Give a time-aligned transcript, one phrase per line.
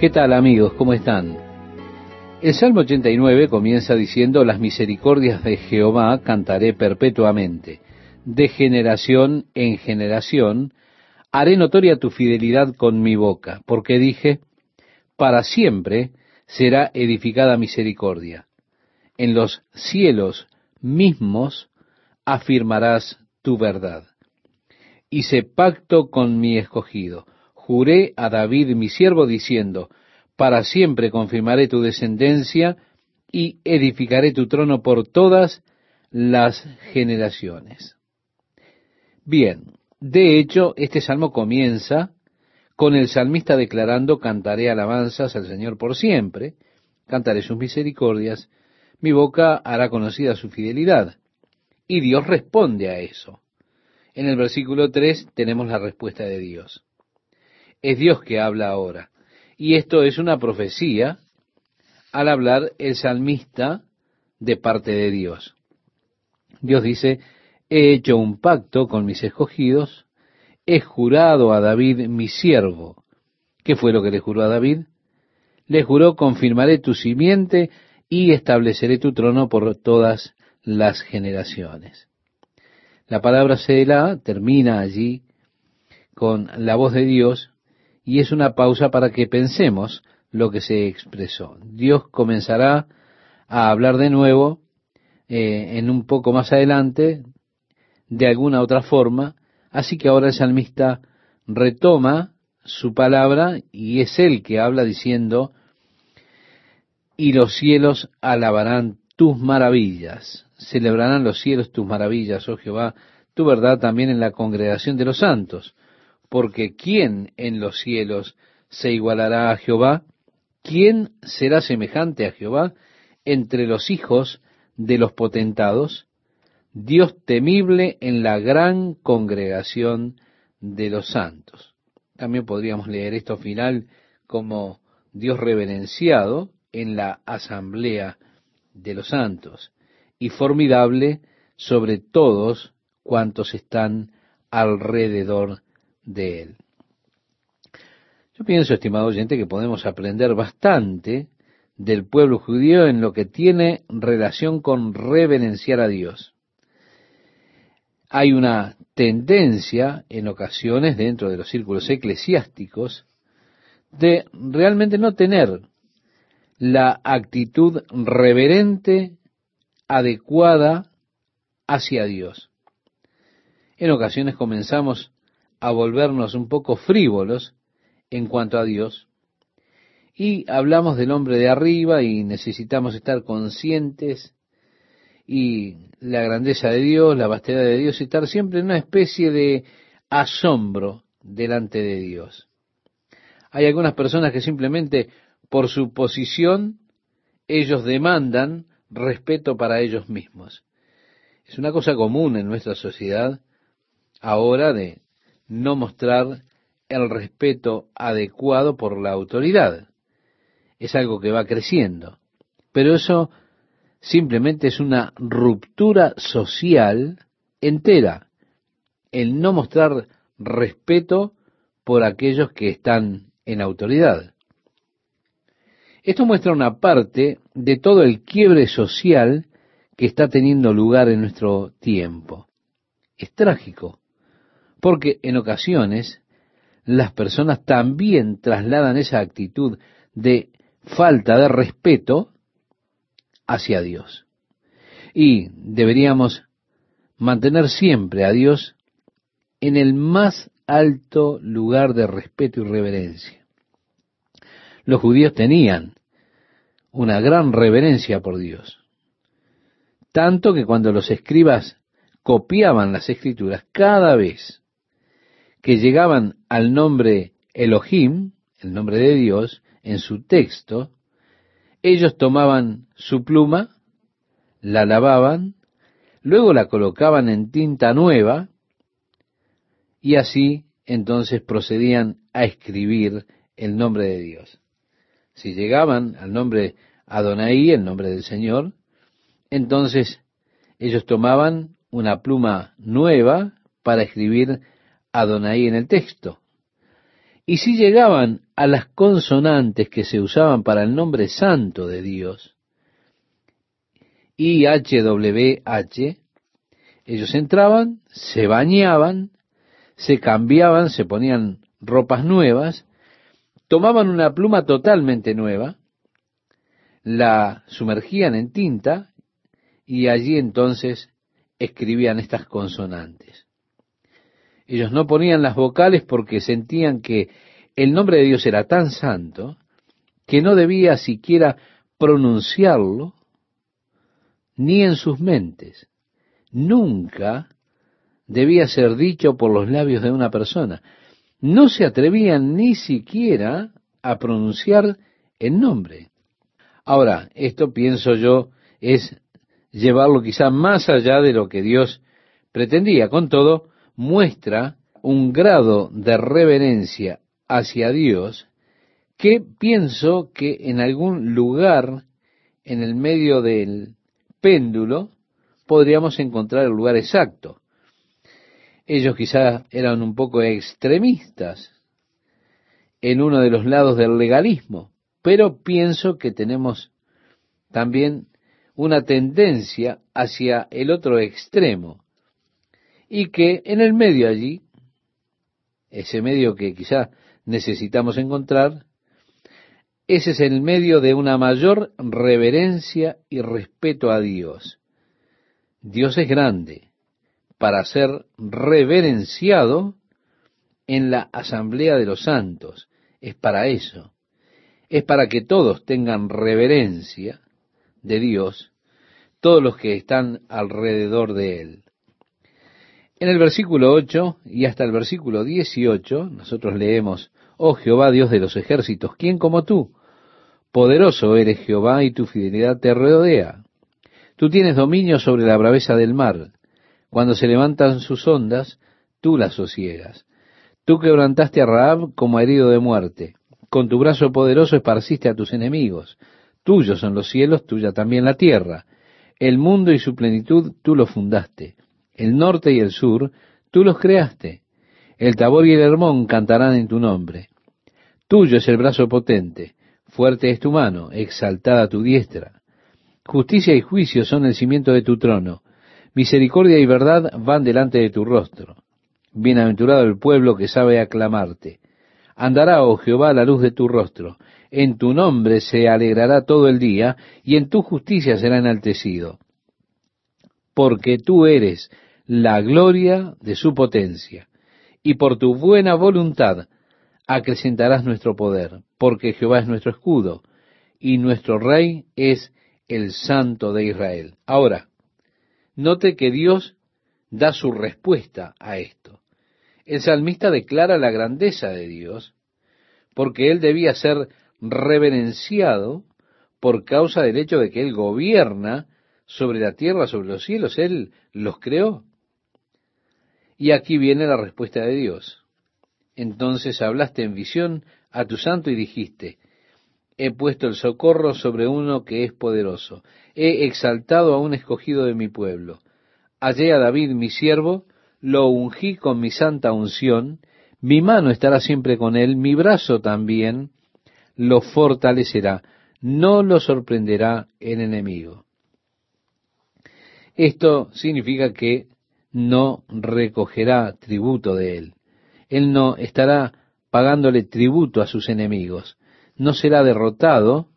[0.00, 0.72] ¿Qué tal amigos?
[0.78, 1.36] ¿Cómo están?
[2.40, 7.82] El Salmo 89 comienza diciendo, las misericordias de Jehová cantaré perpetuamente,
[8.24, 10.72] de generación en generación,
[11.30, 14.40] haré notoria tu fidelidad con mi boca, porque dije,
[15.18, 16.12] para siempre
[16.46, 18.46] será edificada misericordia.
[19.18, 20.48] En los cielos
[20.80, 21.68] mismos
[22.24, 24.04] afirmarás tu verdad.
[25.10, 27.26] Hice pacto con mi escogido
[27.70, 29.90] juré a David mi siervo diciendo,
[30.34, 32.76] para siempre confirmaré tu descendencia
[33.30, 35.62] y edificaré tu trono por todas
[36.10, 37.94] las generaciones.
[39.24, 39.66] Bien,
[40.00, 42.10] de hecho, este salmo comienza
[42.74, 46.54] con el salmista declarando, cantaré alabanzas al Señor por siempre,
[47.06, 48.50] cantaré sus misericordias,
[48.98, 51.18] mi boca hará conocida su fidelidad.
[51.86, 53.42] Y Dios responde a eso.
[54.12, 56.84] En el versículo 3 tenemos la respuesta de Dios.
[57.82, 59.10] Es Dios que habla ahora.
[59.56, 61.18] Y esto es una profecía
[62.12, 63.82] al hablar el salmista
[64.38, 65.54] de parte de Dios.
[66.60, 67.20] Dios dice,
[67.68, 70.06] he hecho un pacto con mis escogidos,
[70.66, 73.04] he jurado a David mi siervo.
[73.62, 74.86] ¿Qué fue lo que le juró a David?
[75.66, 77.70] Le juró, confirmaré tu simiente
[78.08, 82.08] y estableceré tu trono por todas las generaciones.
[83.06, 85.22] La palabra Selah termina allí
[86.14, 87.49] con la voz de Dios
[88.10, 91.58] y es una pausa para que pensemos lo que se expresó.
[91.62, 92.88] Dios comenzará
[93.46, 94.62] a hablar de nuevo
[95.28, 97.22] eh, en un poco más adelante,
[98.08, 99.36] de alguna otra forma,
[99.70, 101.02] así que ahora el salmista
[101.46, 102.32] retoma
[102.64, 105.52] su palabra y es él que habla diciendo,
[107.16, 112.96] y los cielos alabarán tus maravillas, celebrarán los cielos tus maravillas, oh Jehová,
[113.34, 115.76] tu verdad también en la congregación de los santos
[116.30, 118.36] porque ¿quién en los cielos
[118.70, 120.04] se igualará a Jehová?
[120.62, 122.72] ¿Quién será semejante a Jehová
[123.24, 124.40] entre los hijos
[124.76, 126.06] de los potentados?
[126.72, 130.20] Dios temible en la gran congregación
[130.60, 131.74] de los santos.
[132.16, 133.88] También podríamos leer esto final
[134.28, 134.80] como
[135.12, 138.18] Dios reverenciado en la asamblea
[138.72, 139.72] de los santos
[140.20, 141.22] y formidable
[141.56, 144.12] sobre todos cuantos están
[144.50, 145.62] alrededor
[146.02, 146.56] de él.
[148.34, 151.28] Yo pienso, estimado oyente, que podemos aprender bastante
[151.76, 156.34] del pueblo judío en lo que tiene relación con reverenciar a Dios.
[158.08, 163.06] Hay una tendencia en ocasiones dentro de los círculos eclesiásticos
[163.92, 165.60] de realmente no tener
[166.58, 169.16] la actitud reverente
[169.88, 170.90] adecuada
[171.66, 172.50] hacia Dios.
[173.78, 175.12] En ocasiones comenzamos
[175.60, 177.54] a volvernos un poco frívolos
[178.10, 179.06] en cuanto a Dios
[180.22, 184.34] y hablamos del hombre de arriba y necesitamos estar conscientes
[185.26, 189.30] y la grandeza de Dios, la vastedad de Dios y estar siempre en una especie
[189.30, 189.64] de
[190.10, 192.48] asombro delante de Dios.
[193.50, 195.08] Hay algunas personas que simplemente
[195.48, 196.80] por su posición
[197.48, 200.64] ellos demandan respeto para ellos mismos.
[201.46, 203.40] Es una cosa común en nuestra sociedad
[204.20, 205.00] ahora de
[205.50, 206.42] no mostrar
[206.88, 209.88] el respeto adecuado por la autoridad.
[210.78, 212.18] Es algo que va creciendo.
[212.72, 213.30] Pero eso
[214.00, 217.18] simplemente es una ruptura social
[217.60, 218.28] entera.
[219.10, 220.06] El no mostrar
[220.38, 221.32] respeto
[221.84, 224.32] por aquellos que están en autoridad.
[226.04, 229.46] Esto muestra una parte de todo el quiebre social
[229.96, 232.46] que está teniendo lugar en nuestro tiempo.
[233.18, 233.98] Es trágico.
[234.80, 236.22] Porque en ocasiones
[236.84, 239.78] las personas también trasladan esa actitud
[240.14, 240.50] de
[240.84, 242.30] falta de respeto
[243.46, 244.26] hacia Dios.
[245.12, 246.44] Y deberíamos
[247.18, 248.76] mantener siempre a Dios
[249.60, 253.44] en el más alto lugar de respeto y reverencia.
[254.84, 255.94] Los judíos tenían
[256.92, 258.78] una gran reverencia por Dios,
[260.12, 261.76] tanto que cuando los escribas
[262.22, 264.59] copiaban las escrituras, cada vez
[265.62, 270.90] que llegaban al nombre Elohim, el nombre de Dios, en su texto,
[271.82, 273.70] ellos tomaban su pluma,
[274.60, 275.54] la lavaban,
[276.22, 278.48] luego la colocaban en tinta nueva,
[280.00, 284.60] y así entonces procedían a escribir el nombre de Dios.
[285.34, 286.74] Si llegaban al nombre
[287.06, 288.72] Adonai, el nombre del Señor,
[289.50, 290.20] entonces
[290.78, 294.60] ellos tomaban una pluma nueva para escribir
[295.12, 296.38] Adonai en el texto.
[297.46, 302.54] Y si llegaban a las consonantes que se usaban para el nombre santo de Dios,
[304.36, 306.16] IHWH,
[307.04, 309.32] ellos entraban, se bañaban,
[309.96, 312.86] se cambiaban, se ponían ropas nuevas,
[313.68, 315.76] tomaban una pluma totalmente nueva,
[317.02, 319.10] la sumergían en tinta
[319.84, 321.10] y allí entonces
[321.58, 323.46] escribían estas consonantes.
[324.70, 327.28] Ellos no ponían las vocales porque sentían que
[327.74, 329.56] el nombre de Dios era tan santo
[330.28, 331.56] que no debía siquiera
[331.98, 333.14] pronunciarlo
[334.54, 335.88] ni en sus mentes.
[336.52, 337.48] Nunca
[338.28, 340.80] debía ser dicho por los labios de una persona.
[341.40, 344.98] No se atrevían ni siquiera a pronunciar
[345.40, 346.12] el nombre.
[346.84, 348.50] Ahora, esto pienso yo
[348.80, 349.20] es
[349.72, 352.00] llevarlo quizá más allá de lo que Dios
[352.52, 353.08] pretendía.
[353.08, 353.70] Con todo,
[354.00, 358.48] muestra un grado de reverencia hacia Dios
[359.18, 362.04] que pienso que en algún lugar
[362.64, 363.96] en el medio del
[364.40, 365.10] péndulo
[365.66, 367.60] podríamos encontrar el lugar exacto.
[368.86, 371.70] Ellos quizás eran un poco extremistas
[373.02, 376.90] en uno de los lados del legalismo, pero pienso que tenemos
[377.70, 378.28] también
[378.74, 382.02] una tendencia hacia el otro extremo
[383.10, 384.62] y que en el medio allí,
[385.90, 387.08] ese medio que quizás
[387.44, 388.86] necesitamos encontrar,
[390.06, 394.78] ese es el medio de una mayor reverencia y respeto a Dios.
[395.82, 396.92] Dios es grande,
[397.58, 399.96] para ser reverenciado
[400.86, 402.88] en la asamblea de los santos.
[403.20, 404.12] Es para eso.
[404.88, 407.40] Es para que todos tengan reverencia
[408.02, 408.72] de Dios,
[409.40, 411.84] todos los que están alrededor de Él.
[413.20, 418.40] En el versículo 8 y hasta el versículo 18 nosotros leemos, Oh Jehová Dios de
[418.40, 419.92] los ejércitos, ¿quién como tú?
[420.72, 423.62] Poderoso eres Jehová y tu fidelidad te rodea.
[424.36, 426.50] Tú tienes dominio sobre la braveza del mar
[427.10, 428.78] cuando se levantan sus ondas,
[429.20, 430.26] tú las sosiegas.
[430.84, 433.34] Tú quebrantaste a Raab como herido de muerte.
[433.68, 436.18] Con tu brazo poderoso esparciste a tus enemigos.
[436.62, 438.86] Tuyos son los cielos, tuya también la tierra.
[439.38, 441.74] El mundo y su plenitud tú lo fundaste.
[442.20, 443.32] El norte y el sur
[443.70, 444.60] tú los creaste.
[445.16, 447.48] El Tabor y el Hermón cantarán en tu nombre.
[448.28, 449.72] Tuyo es el brazo potente,
[450.04, 452.60] fuerte es tu mano, exaltada tu diestra.
[453.24, 455.62] Justicia y juicio son el cimiento de tu trono.
[456.14, 458.76] Misericordia y verdad van delante de tu rostro.
[459.32, 461.80] Bienaventurado el pueblo que sabe aclamarte.
[462.36, 464.36] Andará, oh Jehová, la luz de tu rostro.
[464.70, 469.38] En tu nombre se alegrará todo el día, y en tu justicia será enaltecido.
[470.74, 471.90] Porque tú eres
[472.32, 474.48] la gloria de su potencia,
[475.02, 476.68] y por tu buena voluntad
[477.26, 480.44] acrecentarás nuestro poder, porque Jehová es nuestro escudo,
[481.00, 482.52] y nuestro rey es
[482.86, 484.34] el santo de Israel.
[484.46, 484.86] Ahora,
[485.74, 486.76] Note que Dios
[487.30, 489.22] da su respuesta a esto.
[489.84, 492.34] El salmista declara la grandeza de Dios
[493.16, 494.28] porque él debía ser
[494.60, 496.04] reverenciado
[496.60, 498.86] por causa del hecho de que él gobierna
[499.26, 502.04] sobre la tierra, sobre los cielos, él los creó.
[503.60, 505.44] Y aquí viene la respuesta de Dios.
[506.16, 509.36] Entonces hablaste en visión a tu santo y dijiste,
[510.16, 513.02] he puesto el socorro sobre uno que es poderoso,
[513.34, 515.80] he exaltado a un escogido de mi pueblo.
[516.40, 517.84] Hallé a David mi siervo,
[518.22, 520.38] lo ungí con mi santa unción,
[520.80, 523.72] mi mano estará siempre con él, mi brazo también
[524.36, 525.62] lo fortalecerá,
[526.00, 528.46] no lo sorprenderá el enemigo.
[530.34, 531.90] Esto significa que
[532.32, 534.94] no recogerá tributo de él.
[535.48, 536.52] Él no estará
[536.90, 538.96] pagándole tributo a sus enemigos
[539.40, 540.68] no será derrotado,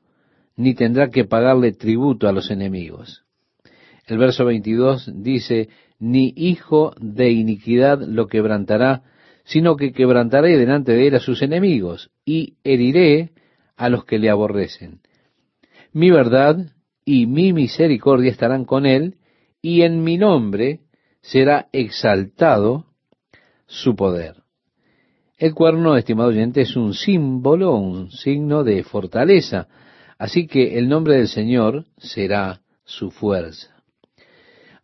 [0.56, 3.26] ni tendrá que pagarle tributo a los enemigos.
[4.08, 5.68] El verso 22 dice,
[6.00, 9.04] ni hijo de iniquidad lo quebrantará,
[9.44, 13.32] sino que quebrantaré delante de él a sus enemigos, y heriré
[13.76, 15.02] a los que le aborrecen.
[15.92, 16.72] Mi verdad
[17.04, 19.18] y mi misericordia estarán con él,
[19.62, 20.80] y en mi nombre
[21.24, 22.86] será exaltado
[23.66, 24.44] su poder.
[25.38, 29.68] El cuerno, estimado oyente, es un símbolo, un signo de fortaleza.
[30.20, 33.74] Así que el nombre del Señor será su fuerza.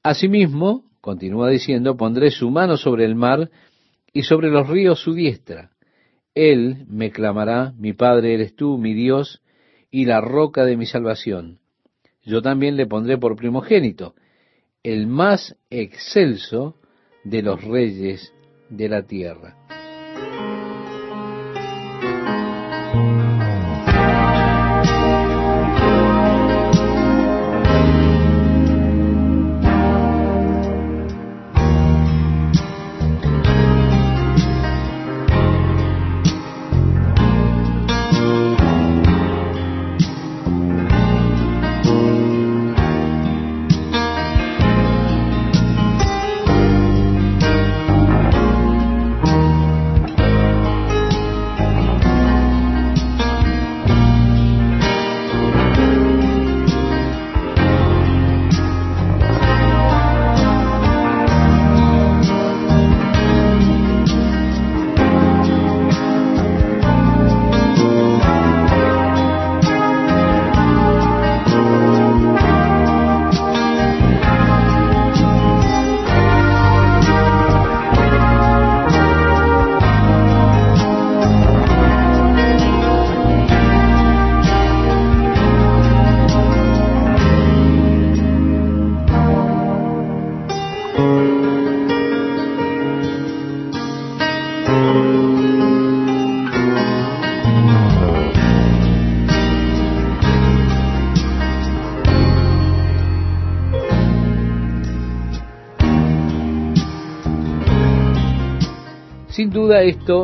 [0.02, 3.52] Asimismo, continúa diciendo, pondré su mano sobre el mar
[4.12, 5.72] y sobre los ríos su diestra.
[6.34, 9.42] Él me clamará, mi Padre eres tú, mi Dios,
[9.92, 11.60] y la roca de mi salvación.
[12.24, 14.16] Yo también le pondré por primogénito,
[14.84, 16.76] el más excelso
[17.24, 18.34] de los reyes
[18.70, 19.69] de la tierra.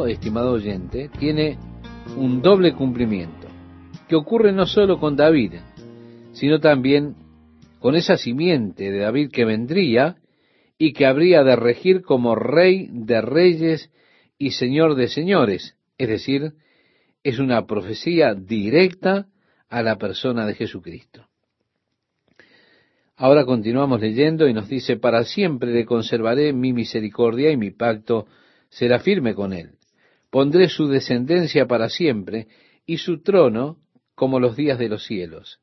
[0.07, 1.59] Estimado oyente, tiene
[2.17, 3.47] un doble cumplimiento,
[4.07, 5.53] que ocurre no solo con David,
[6.33, 7.15] sino también
[7.79, 10.15] con esa simiente de David que vendría
[10.79, 13.91] y que habría de regir como rey de reyes
[14.39, 16.53] y señor de señores, es decir,
[17.23, 19.27] es una profecía directa
[19.69, 21.27] a la persona de Jesucristo.
[23.17, 28.25] Ahora continuamos leyendo y nos dice, para siempre le conservaré mi misericordia y mi pacto
[28.69, 29.75] será firme con él.
[30.35, 32.49] Pondré su descendencia para siempre
[32.85, 33.77] y su trono
[34.15, 35.61] como los días de los cielos.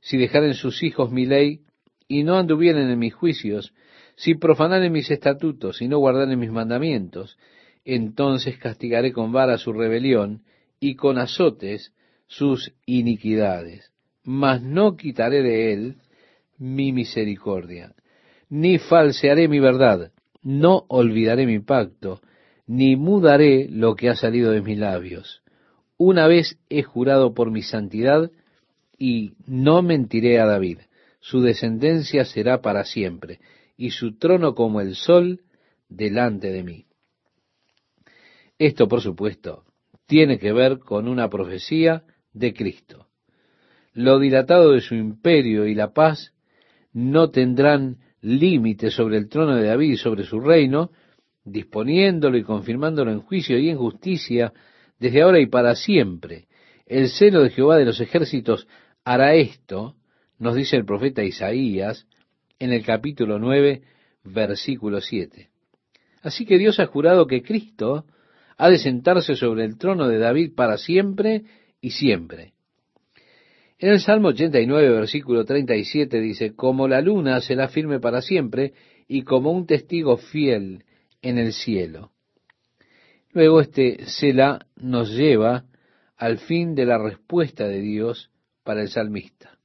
[0.00, 1.62] Si dejaren sus hijos mi ley
[2.06, 3.74] y no anduvieren en mis juicios,
[4.14, 7.36] si profanaren mis estatutos y no guardaren mis mandamientos,
[7.84, 10.44] entonces castigaré con vara su rebelión
[10.78, 11.92] y con azotes
[12.28, 13.90] sus iniquidades.
[14.22, 15.96] Mas no quitaré de él
[16.56, 17.96] mi misericordia,
[18.48, 22.20] ni falsearé mi verdad, no olvidaré mi pacto,
[22.72, 25.42] ni mudaré lo que ha salido de mis labios.
[25.98, 28.30] Una vez he jurado por mi santidad,
[28.98, 30.78] y no mentiré a David.
[31.20, 33.40] Su descendencia será para siempre,
[33.76, 35.42] y su trono como el sol
[35.90, 36.86] delante de mí.
[38.58, 39.64] Esto, por supuesto,
[40.06, 43.08] tiene que ver con una profecía de Cristo.
[43.92, 46.32] Lo dilatado de su imperio y la paz
[46.94, 50.90] no tendrán límite sobre el trono de David y sobre su reino,
[51.44, 54.52] disponiéndolo y confirmándolo en juicio y en justicia
[54.98, 56.46] desde ahora y para siempre.
[56.86, 58.66] El celo de Jehová de los ejércitos
[59.04, 59.96] hará esto,
[60.38, 62.06] nos dice el profeta Isaías
[62.58, 63.82] en el capítulo 9,
[64.24, 65.48] versículo 7.
[66.22, 68.04] Así que Dios ha jurado que Cristo
[68.56, 71.42] ha de sentarse sobre el trono de David para siempre
[71.80, 72.52] y siempre.
[73.78, 78.74] En el Salmo 89, versículo 37 dice, como la luna será firme para siempre
[79.08, 80.84] y como un testigo fiel
[81.22, 82.12] en el cielo.
[83.30, 85.64] Luego este Selah nos lleva
[86.16, 88.30] al fin de la respuesta de Dios
[88.62, 89.58] para el salmista.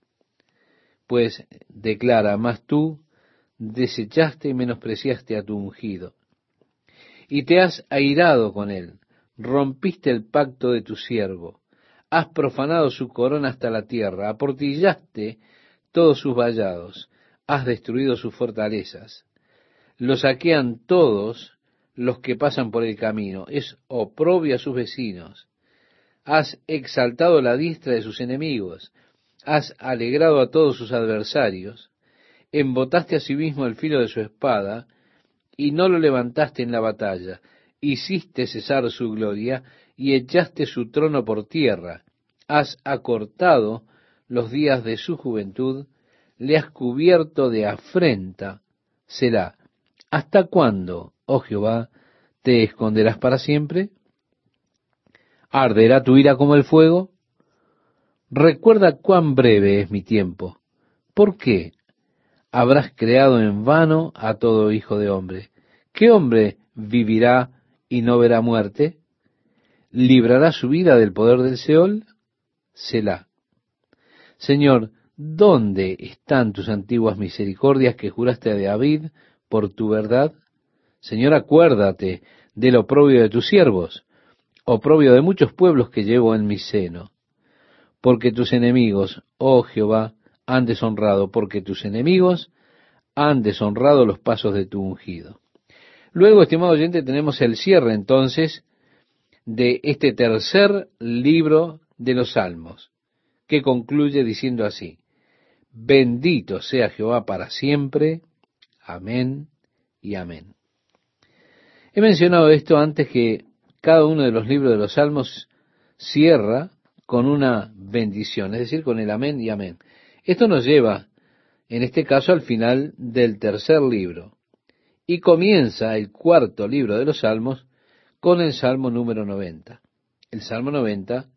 [1.06, 3.02] Pues declara, mas tú
[3.58, 6.14] desechaste y menospreciaste a tu ungido,
[7.28, 9.00] y te has airado con él,
[9.38, 11.62] rompiste el pacto de tu siervo,
[12.10, 15.40] has profanado su corona hasta la tierra, aportillaste
[15.92, 17.10] todos sus vallados,
[17.48, 19.26] has destruido sus fortalezas.
[19.98, 21.58] Lo saquean todos
[21.96, 25.48] los que pasan por el camino, es oprobio a sus vecinos.
[26.24, 28.94] Has exaltado la diestra de sus enemigos,
[29.44, 31.90] has alegrado a todos sus adversarios,
[32.52, 34.88] embotaste a sí mismo el filo de su espada,
[35.56, 37.42] y no lo levantaste en la batalla,
[37.82, 39.64] hiciste cesar su gloria,
[39.96, 42.04] y echaste su trono por tierra,
[42.48, 43.84] has acortado
[44.28, 45.88] los días de su juventud,
[46.38, 48.62] le has cubierto de afrenta,
[49.08, 49.56] será,
[50.12, 51.90] ¿hasta cuándo, oh Jehová,
[52.42, 53.90] te esconderás para siempre?
[55.50, 57.12] ¿Arderá tu ira como el fuego?
[58.30, 60.58] Recuerda cuán breve es mi tiempo.
[61.14, 61.74] ¿Por qué
[62.52, 65.50] habrás creado en vano a todo hijo de hombre?
[65.94, 67.52] ¿Qué hombre vivirá
[67.90, 68.98] y no verá muerte?
[69.92, 72.06] ¿Librará su vida del poder del Seol?
[72.74, 73.28] Selah.
[74.38, 79.08] Señor, ¿dónde están tus antiguas misericordias que juraste a David
[79.50, 80.34] por tu verdad?
[81.00, 82.24] Señor, acuérdate
[82.56, 84.06] del oprobio de tus siervos,
[84.66, 87.12] oprobio de muchos pueblos que llevo en mi seno.
[88.02, 90.14] Porque tus enemigos, oh Jehová,
[90.46, 92.52] han deshonrado, porque tus enemigos
[93.16, 95.40] han deshonrado los pasos de tu ungido.
[96.14, 98.64] Luego, estimado oyente, tenemos el cierre entonces
[99.46, 102.92] de este tercer libro de los Salmos,
[103.48, 105.00] que concluye diciendo así,
[105.72, 108.22] bendito sea Jehová para siempre,
[108.88, 109.50] amén
[110.02, 110.56] y amén.
[111.94, 113.46] He mencionado esto antes que
[113.82, 115.50] cada uno de los libros de los Salmos
[115.98, 116.72] cierra
[117.06, 119.78] con una bendición, es decir, con el amén y amén.
[120.24, 121.08] Esto nos lleva,
[121.70, 124.38] en este caso, al final del tercer libro.
[125.06, 127.66] Y comienza el cuarto libro de los Salmos
[128.20, 129.82] con el Salmo número 90.
[130.32, 131.30] El Salmo 90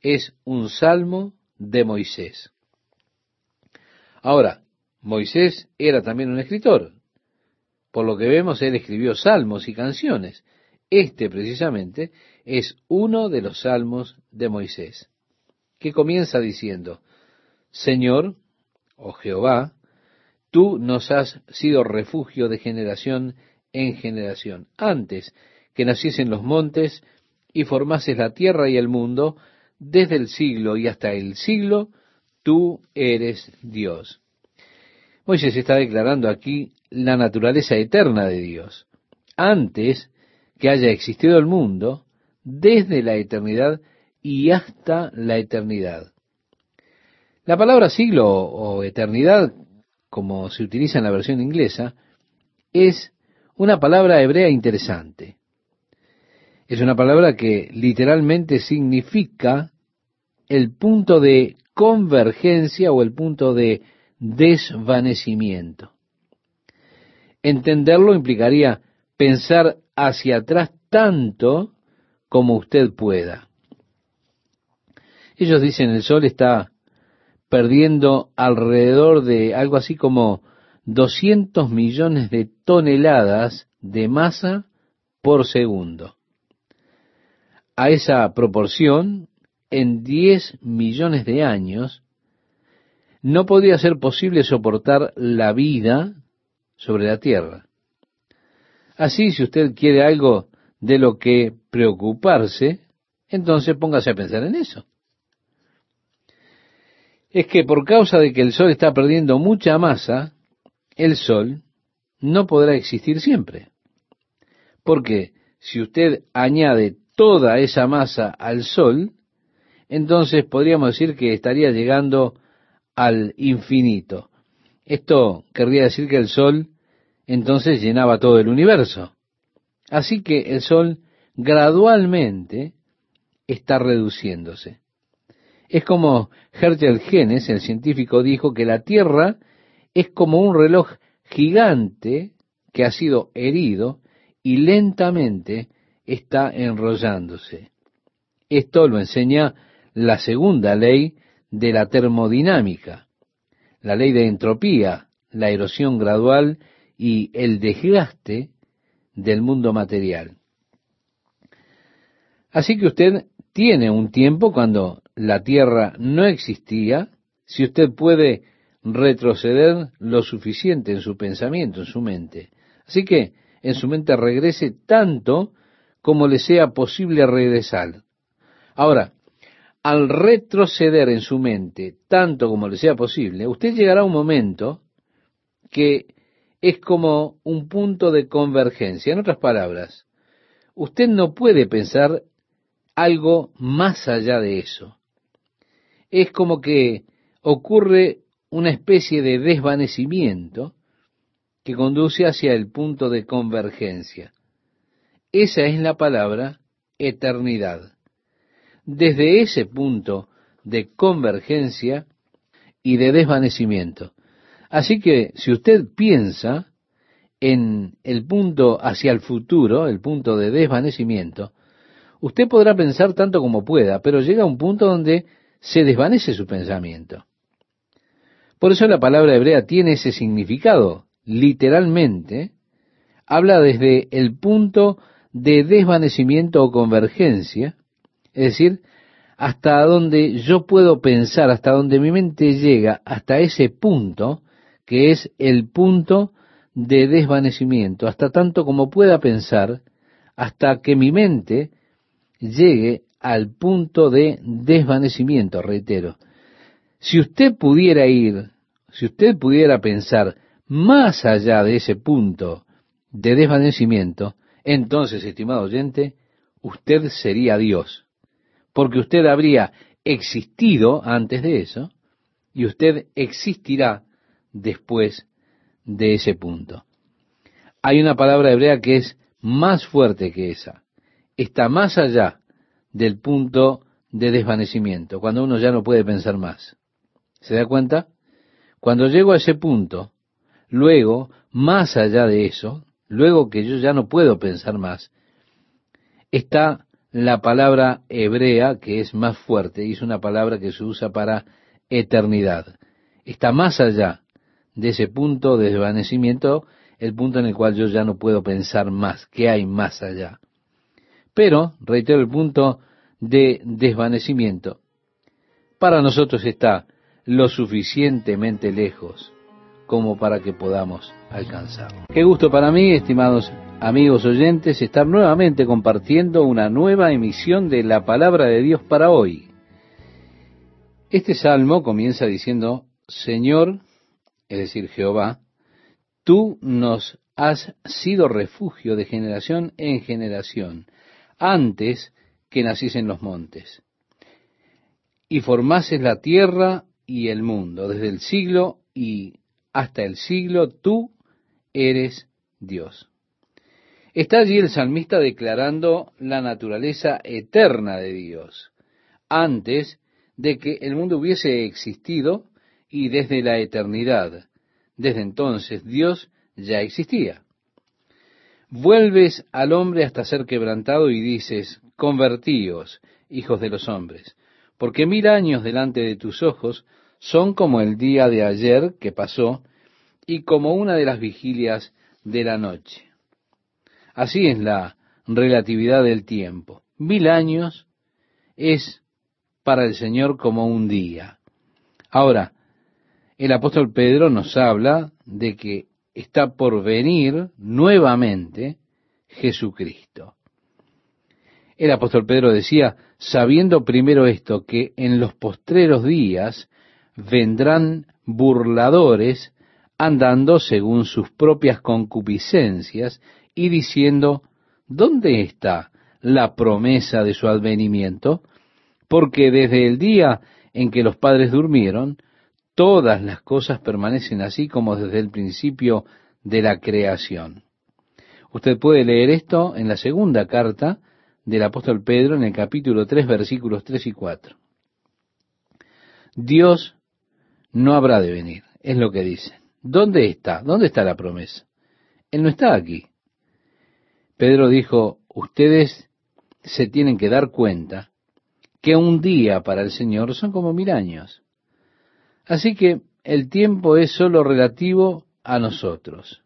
[0.00, 2.52] es un salmo de Moisés.
[4.22, 4.62] Ahora,
[5.02, 6.92] Moisés era también un escritor.
[7.90, 10.44] Por lo que vemos, él escribió salmos y canciones.
[10.90, 12.12] Este precisamente
[12.44, 15.08] es uno de los salmos de Moisés,
[15.78, 17.00] que comienza diciendo,
[17.70, 18.36] Señor,
[18.96, 19.72] oh Jehová,
[20.50, 23.36] tú nos has sido refugio de generación
[23.72, 24.66] en generación.
[24.76, 25.32] Antes
[25.74, 27.02] que naciesen los montes
[27.52, 29.36] y formases la tierra y el mundo,
[29.78, 31.88] desde el siglo y hasta el siglo,
[32.42, 34.20] tú eres Dios.
[35.30, 38.88] Moisés está declarando aquí la naturaleza eterna de Dios.
[39.36, 40.10] Antes
[40.58, 42.04] que haya existido el mundo
[42.42, 43.80] desde la eternidad
[44.20, 46.10] y hasta la eternidad.
[47.44, 49.54] La palabra siglo o eternidad,
[50.08, 51.94] como se utiliza en la versión inglesa,
[52.72, 53.12] es
[53.54, 55.36] una palabra hebrea interesante.
[56.66, 59.70] Es una palabra que literalmente significa
[60.48, 63.82] el punto de convergencia o el punto de
[64.20, 65.92] desvanecimiento.
[67.42, 68.82] Entenderlo implicaría
[69.16, 71.72] pensar hacia atrás tanto
[72.28, 73.48] como usted pueda.
[75.36, 76.70] Ellos dicen el Sol está
[77.48, 80.42] perdiendo alrededor de algo así como
[80.84, 84.66] 200 millones de toneladas de masa
[85.22, 86.16] por segundo.
[87.74, 89.28] A esa proporción,
[89.70, 92.02] en 10 millones de años,
[93.22, 96.14] no podría ser posible soportar la vida
[96.76, 97.66] sobre la tierra.
[98.96, 100.48] Así, si usted quiere algo
[100.80, 102.80] de lo que preocuparse,
[103.28, 104.84] entonces póngase a pensar en eso.
[107.30, 110.34] Es que por causa de que el Sol está perdiendo mucha masa,
[110.96, 111.62] el Sol
[112.20, 113.68] no podrá existir siempre.
[114.82, 119.12] Porque si usted añade toda esa masa al Sol,
[119.88, 122.34] entonces podríamos decir que estaría llegando
[122.94, 124.30] al infinito.
[124.84, 126.68] Esto querría decir que el Sol
[127.26, 129.12] entonces llenaba todo el universo.
[129.88, 130.98] Así que el Sol
[131.34, 132.74] gradualmente
[133.46, 134.80] está reduciéndose.
[135.68, 139.36] Es como Hertel Genes, el científico, dijo que la Tierra
[139.94, 140.88] es como un reloj
[141.24, 142.32] gigante
[142.72, 144.00] que ha sido herido
[144.42, 145.68] y lentamente
[146.04, 147.70] está enrollándose.
[148.48, 149.54] Esto lo enseña
[149.94, 151.14] la segunda ley
[151.50, 153.08] de la termodinámica,
[153.80, 156.58] la ley de entropía, la erosión gradual
[156.96, 158.50] y el desgaste
[159.14, 160.36] del mundo material.
[162.50, 167.08] Así que usted tiene un tiempo cuando la Tierra no existía,
[167.44, 168.42] si usted puede
[168.82, 172.50] retroceder lo suficiente en su pensamiento, en su mente.
[172.86, 173.32] Así que
[173.62, 175.52] en su mente regrese tanto
[176.00, 178.02] como le sea posible regresar.
[178.74, 179.12] Ahora,
[179.82, 184.82] al retroceder en su mente tanto como le sea posible, usted llegará a un momento
[185.70, 186.14] que
[186.60, 189.12] es como un punto de convergencia.
[189.12, 190.06] En otras palabras,
[190.74, 192.22] usted no puede pensar
[192.94, 194.98] algo más allá de eso.
[196.10, 197.04] Es como que
[197.40, 198.18] ocurre
[198.50, 200.74] una especie de desvanecimiento
[201.64, 204.32] que conduce hacia el punto de convergencia.
[205.32, 206.60] Esa es la palabra
[206.98, 207.92] eternidad
[208.96, 210.28] desde ese punto
[210.64, 212.06] de convergencia
[212.82, 214.12] y de desvanecimiento.
[214.68, 216.72] Así que si usted piensa
[217.40, 221.52] en el punto hacia el futuro, el punto de desvanecimiento,
[222.20, 225.26] usted podrá pensar tanto como pueda, pero llega a un punto donde
[225.60, 227.24] se desvanece su pensamiento.
[228.58, 231.06] Por eso la palabra hebrea tiene ese significado.
[231.24, 232.52] Literalmente,
[233.26, 234.98] habla desde el punto
[235.32, 237.76] de desvanecimiento o convergencia,
[238.32, 238.80] es decir,
[239.40, 244.42] hasta donde yo puedo pensar, hasta donde mi mente llega, hasta ese punto,
[244.84, 246.32] que es el punto
[246.74, 249.80] de desvanecimiento, hasta tanto como pueda pensar,
[250.36, 251.70] hasta que mi mente
[252.38, 256.16] llegue al punto de desvanecimiento, reitero.
[256.98, 258.50] Si usted pudiera ir,
[258.92, 262.64] si usted pudiera pensar más allá de ese punto
[263.10, 266.14] de desvanecimiento, entonces, estimado oyente,
[266.60, 268.04] usted sería Dios
[268.72, 269.72] porque usted habría
[270.04, 271.90] existido antes de eso
[272.52, 274.02] y usted existirá
[274.52, 275.26] después
[275.84, 276.84] de ese punto.
[277.82, 280.82] Hay una palabra hebrea que es más fuerte que esa.
[281.36, 282.40] Está más allá
[282.92, 286.76] del punto de desvanecimiento, cuando uno ya no puede pensar más.
[287.40, 288.08] ¿Se da cuenta?
[288.80, 290.12] Cuando llego a ese punto,
[290.68, 295.10] luego, más allá de eso, luego que yo ya no puedo pensar más,
[296.30, 301.10] está la palabra hebrea que es más fuerte y es una palabra que se usa
[301.10, 301.44] para
[301.88, 302.76] eternidad.
[303.24, 304.20] Está más allá
[304.74, 306.66] de ese punto de desvanecimiento,
[306.98, 310.38] el punto en el cual yo ya no puedo pensar más, que hay más allá.
[311.34, 312.80] Pero, reitero el punto
[313.18, 314.80] de desvanecimiento,
[315.78, 316.86] para nosotros está
[317.24, 319.32] lo suficientemente lejos
[319.86, 322.06] como para que podamos alcanzar.
[322.12, 328.04] Qué gusto para mí, estimados amigos oyentes, estar nuevamente compartiendo una nueva emisión de la
[328.04, 329.48] palabra de Dios para hoy.
[331.08, 333.80] Este salmo comienza diciendo, Señor,
[334.48, 335.40] es decir, Jehová,
[336.24, 340.86] tú nos has sido refugio de generación en generación,
[341.38, 342.12] antes
[342.50, 343.82] que naciesen los montes.
[345.28, 349.40] Y formases la tierra y el mundo, desde el siglo y
[349.72, 351.12] hasta el siglo, tú
[351.72, 353.09] eres Dios.
[354.12, 358.72] Está allí el salmista declarando la naturaleza eterna de Dios,
[359.28, 360.00] antes
[360.36, 362.44] de que el mundo hubiese existido
[362.88, 364.48] y desde la eternidad.
[364.96, 367.42] Desde entonces Dios ya existía.
[368.68, 374.36] Vuelves al hombre hasta ser quebrantado y dices, convertíos, hijos de los hombres,
[374.76, 376.84] porque mil años delante de tus ojos
[377.18, 379.62] son como el día de ayer que pasó
[380.26, 381.92] y como una de las vigilias
[382.24, 383.09] de la noche.
[384.20, 386.82] Así es la relatividad del tiempo.
[386.98, 387.86] Mil años
[388.54, 389.02] es
[389.64, 391.38] para el Señor como un día.
[392.10, 392.52] Ahora,
[393.38, 398.76] el apóstol Pedro nos habla de que está por venir nuevamente
[399.26, 400.34] Jesucristo.
[401.78, 406.68] El apóstol Pedro decía, sabiendo primero esto, que en los postreros días
[407.16, 409.54] vendrán burladores
[409.96, 413.22] andando según sus propias concupiscencias
[413.60, 414.42] y diciendo,
[414.88, 415.90] ¿dónde está
[416.22, 418.42] la promesa de su advenimiento?
[419.06, 420.40] Porque desde el día
[420.72, 422.16] en que los padres durmieron,
[422.74, 426.06] todas las cosas permanecen así como desde el principio
[426.42, 427.64] de la creación.
[428.50, 430.98] Usted puede leer esto en la segunda carta
[431.44, 434.56] del apóstol Pedro en el capítulo 3 versículos 3 y 4.
[436.34, 436.96] Dios
[437.72, 439.52] no habrá de venir, es lo que dice.
[439.82, 440.62] ¿Dónde está?
[440.62, 441.66] ¿Dónde está la promesa?
[442.30, 443.09] Él no está aquí.
[444.40, 446.08] Pedro dijo, ustedes
[446.62, 448.10] se tienen que dar cuenta
[448.80, 451.42] que un día para el Señor son como mil años.
[452.46, 456.42] Así que el tiempo es sólo relativo a nosotros.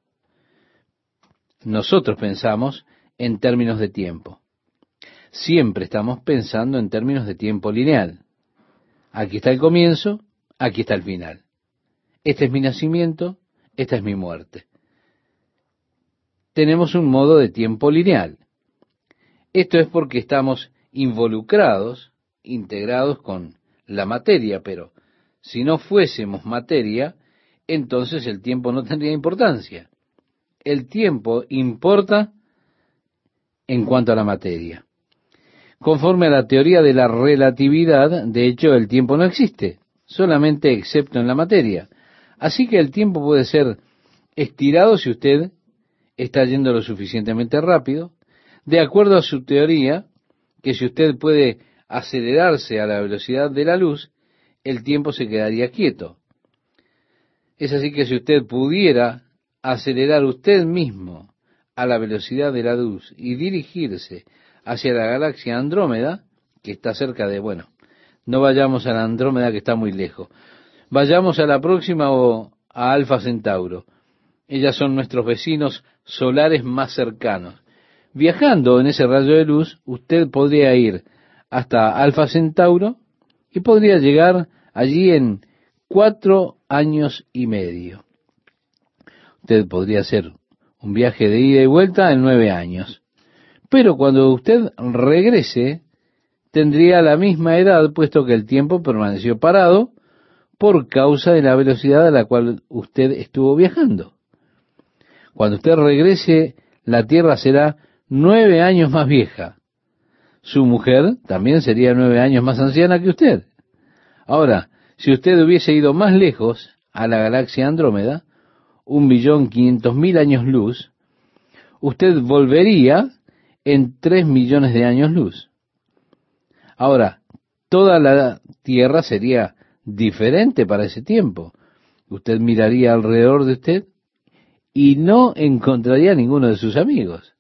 [1.63, 2.85] Nosotros pensamos
[3.17, 4.41] en términos de tiempo.
[5.31, 8.25] Siempre estamos pensando en términos de tiempo lineal.
[9.13, 10.19] Aquí está el comienzo,
[10.59, 11.45] aquí está el final.
[12.25, 13.39] Este es mi nacimiento,
[13.77, 14.65] esta es mi muerte.
[16.55, 18.39] Tenemos un modo de tiempo lineal.
[19.53, 22.13] Esto es porque estamos involucrados,
[22.43, 23.55] integrados con
[23.87, 24.93] la materia, pero
[25.41, 27.17] si no fuésemos materia,
[27.67, 29.91] entonces el tiempo no tendría importancia.
[30.65, 32.33] El tiempo importa
[33.67, 34.87] en cuanto a la materia.
[35.81, 41.19] Conforme a la teoría de la relatividad, de hecho el tiempo no existe solamente excepto
[41.19, 41.89] en la materia.
[42.39, 43.79] Así que el tiempo puede ser
[44.37, 45.51] estirado si usted
[46.17, 48.13] está yendo lo suficientemente rápido,
[48.65, 50.07] de acuerdo a su teoría,
[50.63, 54.11] que si usted puede acelerarse a la velocidad de la luz,
[54.65, 56.17] el tiempo se quedaría quieto.
[57.59, 59.23] Es así que si usted pudiera
[59.63, 61.35] acelerar usted mismo
[61.77, 64.25] a la velocidad de la luz y dirigirse
[64.65, 66.25] hacia la galaxia Andrómeda,
[66.63, 67.69] que está cerca de, bueno,
[68.27, 70.29] no vayamos a la Andrómeda que está muy lejos.
[70.91, 73.85] Vayamos a la próxima o a Alfa Centauro.
[74.47, 77.55] Ellas son nuestros vecinos solares más cercanos.
[78.13, 81.05] Viajando en ese rayo de luz, usted podría ir
[81.51, 82.97] hasta Alfa Centauro
[83.51, 85.41] y podría llegar allí en
[85.89, 88.05] cuatro años y medio.
[89.43, 90.33] Usted podría hacer
[90.81, 93.03] un viaje de ida y vuelta en nueve años.
[93.71, 95.83] Pero cuando usted regrese
[96.51, 99.91] tendría la misma edad, puesto que el tiempo permaneció parado
[100.59, 104.14] por causa de la velocidad a la cual usted estuvo viajando.
[105.35, 107.77] Cuando usted regrese, la Tierra será
[108.09, 109.57] nueve años más vieja.
[110.43, 113.45] Su mujer también sería nueve años más anciana que usted.
[114.27, 118.25] Ahora, si usted hubiese ido más lejos a la galaxia Andrómeda,
[118.85, 120.93] un billón quinientos mil años luz,
[121.81, 123.09] usted volvería
[123.65, 125.51] en tres millones de años luz.
[126.77, 127.21] Ahora,
[127.69, 131.53] toda la tierra sería diferente para ese tiempo.
[132.09, 133.85] Usted miraría alrededor de usted
[134.75, 137.35] y no encontraría ninguno de sus amigos.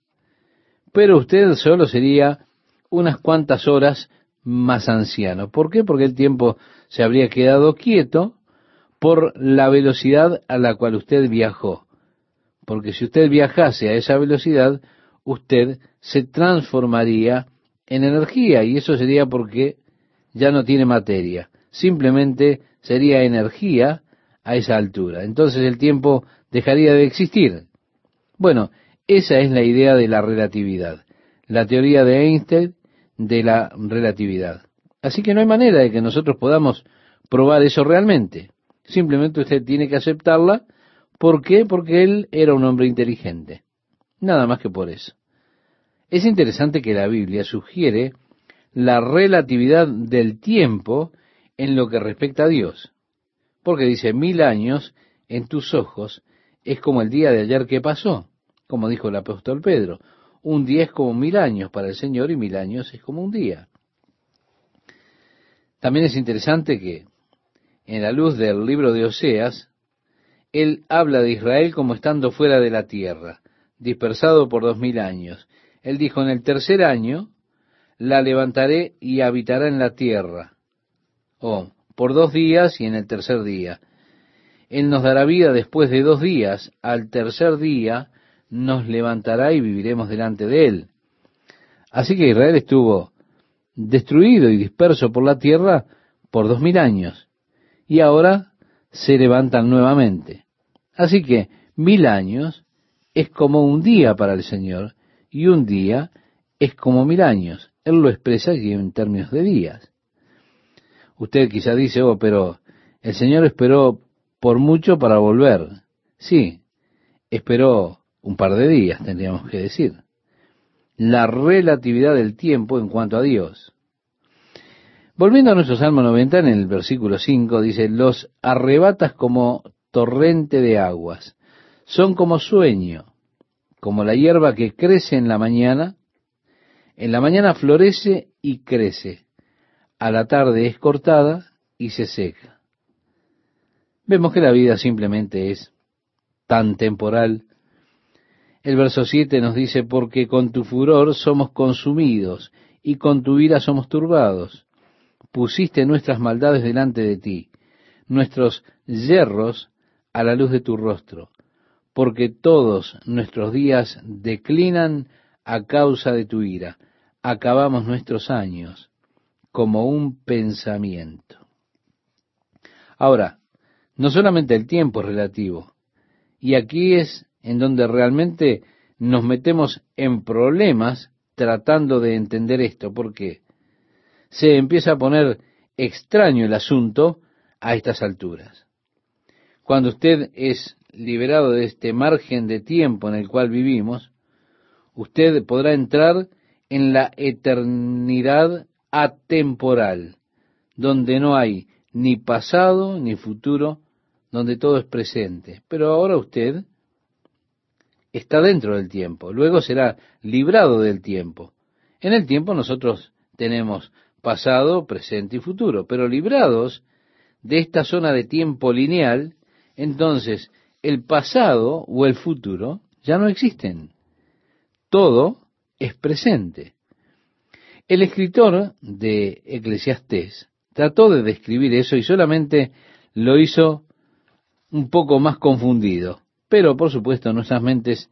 [0.92, 2.46] Pero usted solo sería
[2.88, 4.08] unas cuantas horas
[4.44, 5.50] más anciano.
[5.50, 5.82] ¿Por qué?
[5.82, 6.56] Porque el tiempo
[6.88, 8.36] se habría quedado quieto
[9.00, 11.86] por la velocidad a la cual usted viajó.
[12.64, 14.80] Porque si usted viajase a esa velocidad,
[15.24, 17.46] usted se transformaría
[17.86, 19.76] en energía y eso sería porque
[20.32, 24.02] ya no tiene materia, simplemente sería energía
[24.42, 25.24] a esa altura.
[25.24, 27.64] Entonces el tiempo dejaría de existir.
[28.38, 28.70] Bueno,
[29.06, 31.04] esa es la idea de la relatividad,
[31.46, 32.74] la teoría de Einstein
[33.18, 34.62] de la relatividad.
[35.02, 36.82] Así que no hay manera de que nosotros podamos
[37.28, 38.48] probar eso realmente.
[38.84, 40.64] Simplemente usted tiene que aceptarla
[41.18, 41.64] ¿Por qué?
[41.64, 43.62] Porque él era un hombre inteligente.
[44.20, 45.14] Nada más que por eso.
[46.10, 48.12] Es interesante que la Biblia sugiere
[48.72, 51.12] la relatividad del tiempo
[51.56, 52.92] en lo que respecta a Dios.
[53.62, 54.94] Porque dice, mil años
[55.28, 56.22] en tus ojos
[56.64, 58.28] es como el día de ayer que pasó,
[58.66, 60.00] como dijo el apóstol Pedro.
[60.42, 63.30] Un día es como mil años para el Señor y mil años es como un
[63.30, 63.68] día.
[65.80, 67.04] También es interesante que
[67.86, 69.68] en la luz del libro de Oseas,
[70.52, 73.40] él habla de Israel como estando fuera de la tierra,
[73.78, 75.46] dispersado por dos mil años.
[75.82, 77.30] Él dijo, en el tercer año
[77.98, 80.56] la levantaré y habitará en la tierra.
[81.38, 83.80] Oh, por dos días y en el tercer día.
[84.74, 86.72] Él nos dará vida después de dos días.
[86.82, 88.08] Al tercer día
[88.50, 90.86] nos levantará y viviremos delante de él.
[91.92, 93.12] Así que Israel estuvo
[93.76, 95.84] destruido y disperso por la tierra
[96.32, 97.28] por dos mil años.
[97.86, 98.52] Y ahora
[98.90, 100.44] se levantan nuevamente.
[100.96, 102.64] Así que mil años
[103.14, 104.96] es como un día para el Señor
[105.30, 106.10] y un día
[106.58, 107.70] es como mil años.
[107.84, 109.92] Él lo expresa aquí en términos de días.
[111.16, 112.58] Usted quizá dice, oh, pero
[113.02, 114.00] el Señor esperó
[114.44, 115.68] por mucho para volver.
[116.18, 116.60] Sí,
[117.30, 120.02] esperó un par de días, tendríamos que decir.
[120.98, 123.72] La relatividad del tiempo en cuanto a Dios.
[125.16, 130.78] Volviendo a nuestro Salmo 90, en el versículo 5, dice, los arrebatas como torrente de
[130.78, 131.38] aguas,
[131.86, 133.14] son como sueño,
[133.80, 135.96] como la hierba que crece en la mañana,
[136.96, 139.24] en la mañana florece y crece,
[139.98, 141.46] a la tarde es cortada
[141.78, 142.53] y se seca.
[144.06, 145.72] Vemos que la vida simplemente es
[146.46, 147.44] tan temporal.
[148.62, 153.60] El verso 7 nos dice, porque con tu furor somos consumidos y con tu ira
[153.60, 154.66] somos turbados.
[155.32, 157.50] Pusiste nuestras maldades delante de ti,
[158.06, 159.70] nuestros yerros
[160.12, 161.30] a la luz de tu rostro,
[161.94, 165.08] porque todos nuestros días declinan
[165.44, 166.76] a causa de tu ira.
[167.22, 168.90] Acabamos nuestros años
[169.50, 171.38] como un pensamiento.
[172.98, 173.38] Ahora,
[173.96, 175.72] no solamente el tiempo es relativo,
[176.40, 178.62] y aquí es en donde realmente
[178.98, 183.42] nos metemos en problemas tratando de entender esto, porque
[184.30, 185.38] se empieza a poner
[185.76, 187.20] extraño el asunto
[187.60, 188.66] a estas alturas.
[189.62, 194.10] Cuando usted es liberado de este margen de tiempo en el cual vivimos,
[194.94, 196.28] usted podrá entrar
[196.68, 200.16] en la eternidad atemporal,
[200.76, 203.80] donde no hay ni pasado ni futuro,
[204.34, 205.62] donde todo es presente.
[205.68, 206.64] Pero ahora usted
[208.12, 211.52] está dentro del tiempo, luego será librado del tiempo.
[212.00, 213.92] En el tiempo nosotros tenemos
[214.22, 216.82] pasado, presente y futuro, pero librados
[217.42, 219.36] de esta zona de tiempo lineal,
[219.76, 220.50] entonces
[220.82, 223.92] el pasado o el futuro ya no existen.
[224.90, 225.46] Todo
[225.78, 226.74] es presente.
[227.86, 232.72] El escritor de Eclesiastés trató de describir eso y solamente
[233.12, 233.84] lo hizo
[234.74, 238.10] un poco más confundido, pero por supuesto nuestras mentes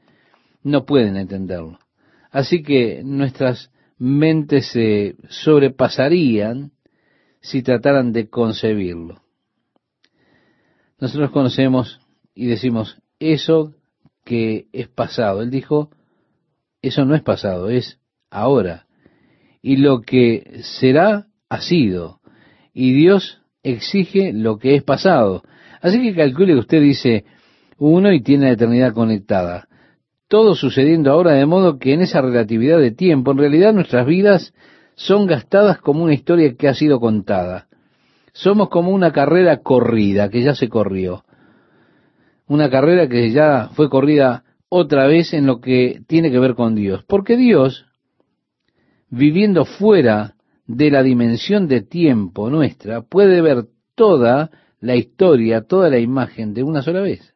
[0.63, 1.81] no pueden entenderlo.
[2.31, 6.71] Así que nuestras mentes se sobrepasarían
[7.41, 9.23] si trataran de concebirlo.
[11.01, 12.01] Nosotros conocemos
[12.33, 13.75] y decimos, eso
[14.25, 15.43] que es pasado.
[15.43, 15.91] Él dijo,
[16.81, 17.99] eso no es pasado, es
[18.31, 18.87] ahora.
[19.63, 22.21] Y lo que será, ha sido.
[22.73, 25.43] Y Dios exige lo que es pasado.
[25.83, 27.27] Así que calcule usted dice
[27.77, 29.69] uno y tiene la eternidad conectada.
[30.29, 34.55] Todo sucediendo ahora de modo que en esa relatividad de tiempo, en realidad nuestras vidas
[34.95, 37.67] son gastadas como una historia que ha sido contada.
[38.33, 41.25] Somos como una carrera corrida que ya se corrió
[42.53, 46.75] una carrera que ya fue corrida otra vez en lo que tiene que ver con
[46.75, 47.03] Dios.
[47.07, 47.87] Porque Dios,
[49.09, 50.35] viviendo fuera
[50.67, 54.51] de la dimensión de tiempo nuestra, puede ver toda
[54.83, 57.35] la historia, toda la imagen de una sola vez.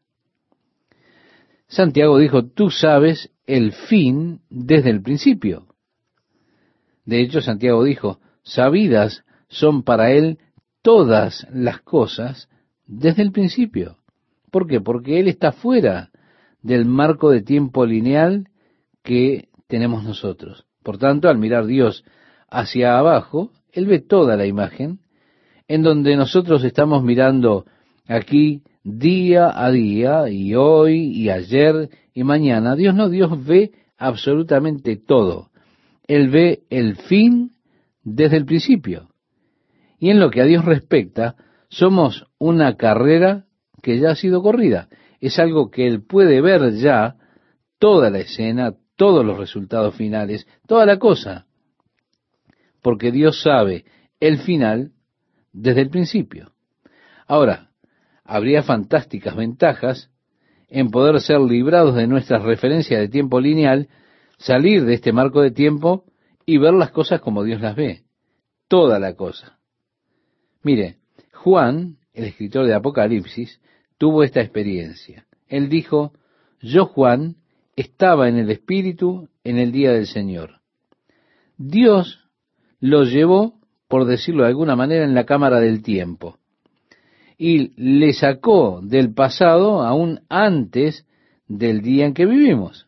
[1.69, 5.67] Santiago dijo, tú sabes el fin desde el principio.
[7.05, 10.39] De hecho, Santiago dijo, sabidas son para él
[10.83, 12.49] todas las cosas
[12.85, 13.99] desde el principio.
[14.51, 14.81] ¿Por qué?
[14.81, 16.11] Porque Él está fuera
[16.63, 18.49] del marco de tiempo lineal
[19.03, 20.67] que tenemos nosotros.
[20.83, 22.05] Por tanto, al mirar Dios
[22.49, 25.01] hacia abajo, Él ve toda la imagen,
[25.69, 27.65] en donde nosotros estamos mirando
[28.07, 32.77] aquí día a día, y hoy, y ayer, y mañana.
[32.77, 35.51] Dios no, Dios ve absolutamente todo.
[36.07, 37.53] Él ve el fin
[38.05, 39.09] desde el principio.
[39.99, 41.35] Y en lo que a Dios respecta,
[41.69, 43.47] somos una carrera
[43.83, 44.89] que ya ha sido corrida.
[45.21, 47.17] es algo que él puede ver ya
[47.79, 51.47] toda la escena, todos los resultados finales, toda la cosa.
[52.83, 53.85] Porque Dios sabe
[54.21, 54.93] el final
[55.57, 56.53] desde el principio.
[57.27, 57.71] Ahora,
[58.25, 60.11] habría fantásticas ventajas
[60.69, 63.89] en poder ser librados de nuestras referencias de tiempo lineal,
[64.39, 66.05] salir de este marco de tiempo
[66.45, 68.03] y ver las cosas como Dios las ve.
[68.69, 69.59] Toda la cosa.
[70.63, 70.99] Mire,
[71.33, 73.61] Juan, el escritor de Apocalipsis,
[73.99, 75.27] tuvo esta experiencia.
[75.49, 76.13] Él dijo,
[76.61, 77.37] yo Juan
[77.77, 80.61] estaba en el Espíritu en el día del Señor.
[81.57, 82.29] Dios
[82.81, 86.39] lo llevó, por decirlo de alguna manera, en la cámara del tiempo
[87.39, 91.07] y le sacó del pasado aún antes
[91.49, 92.87] del día en que vivimos.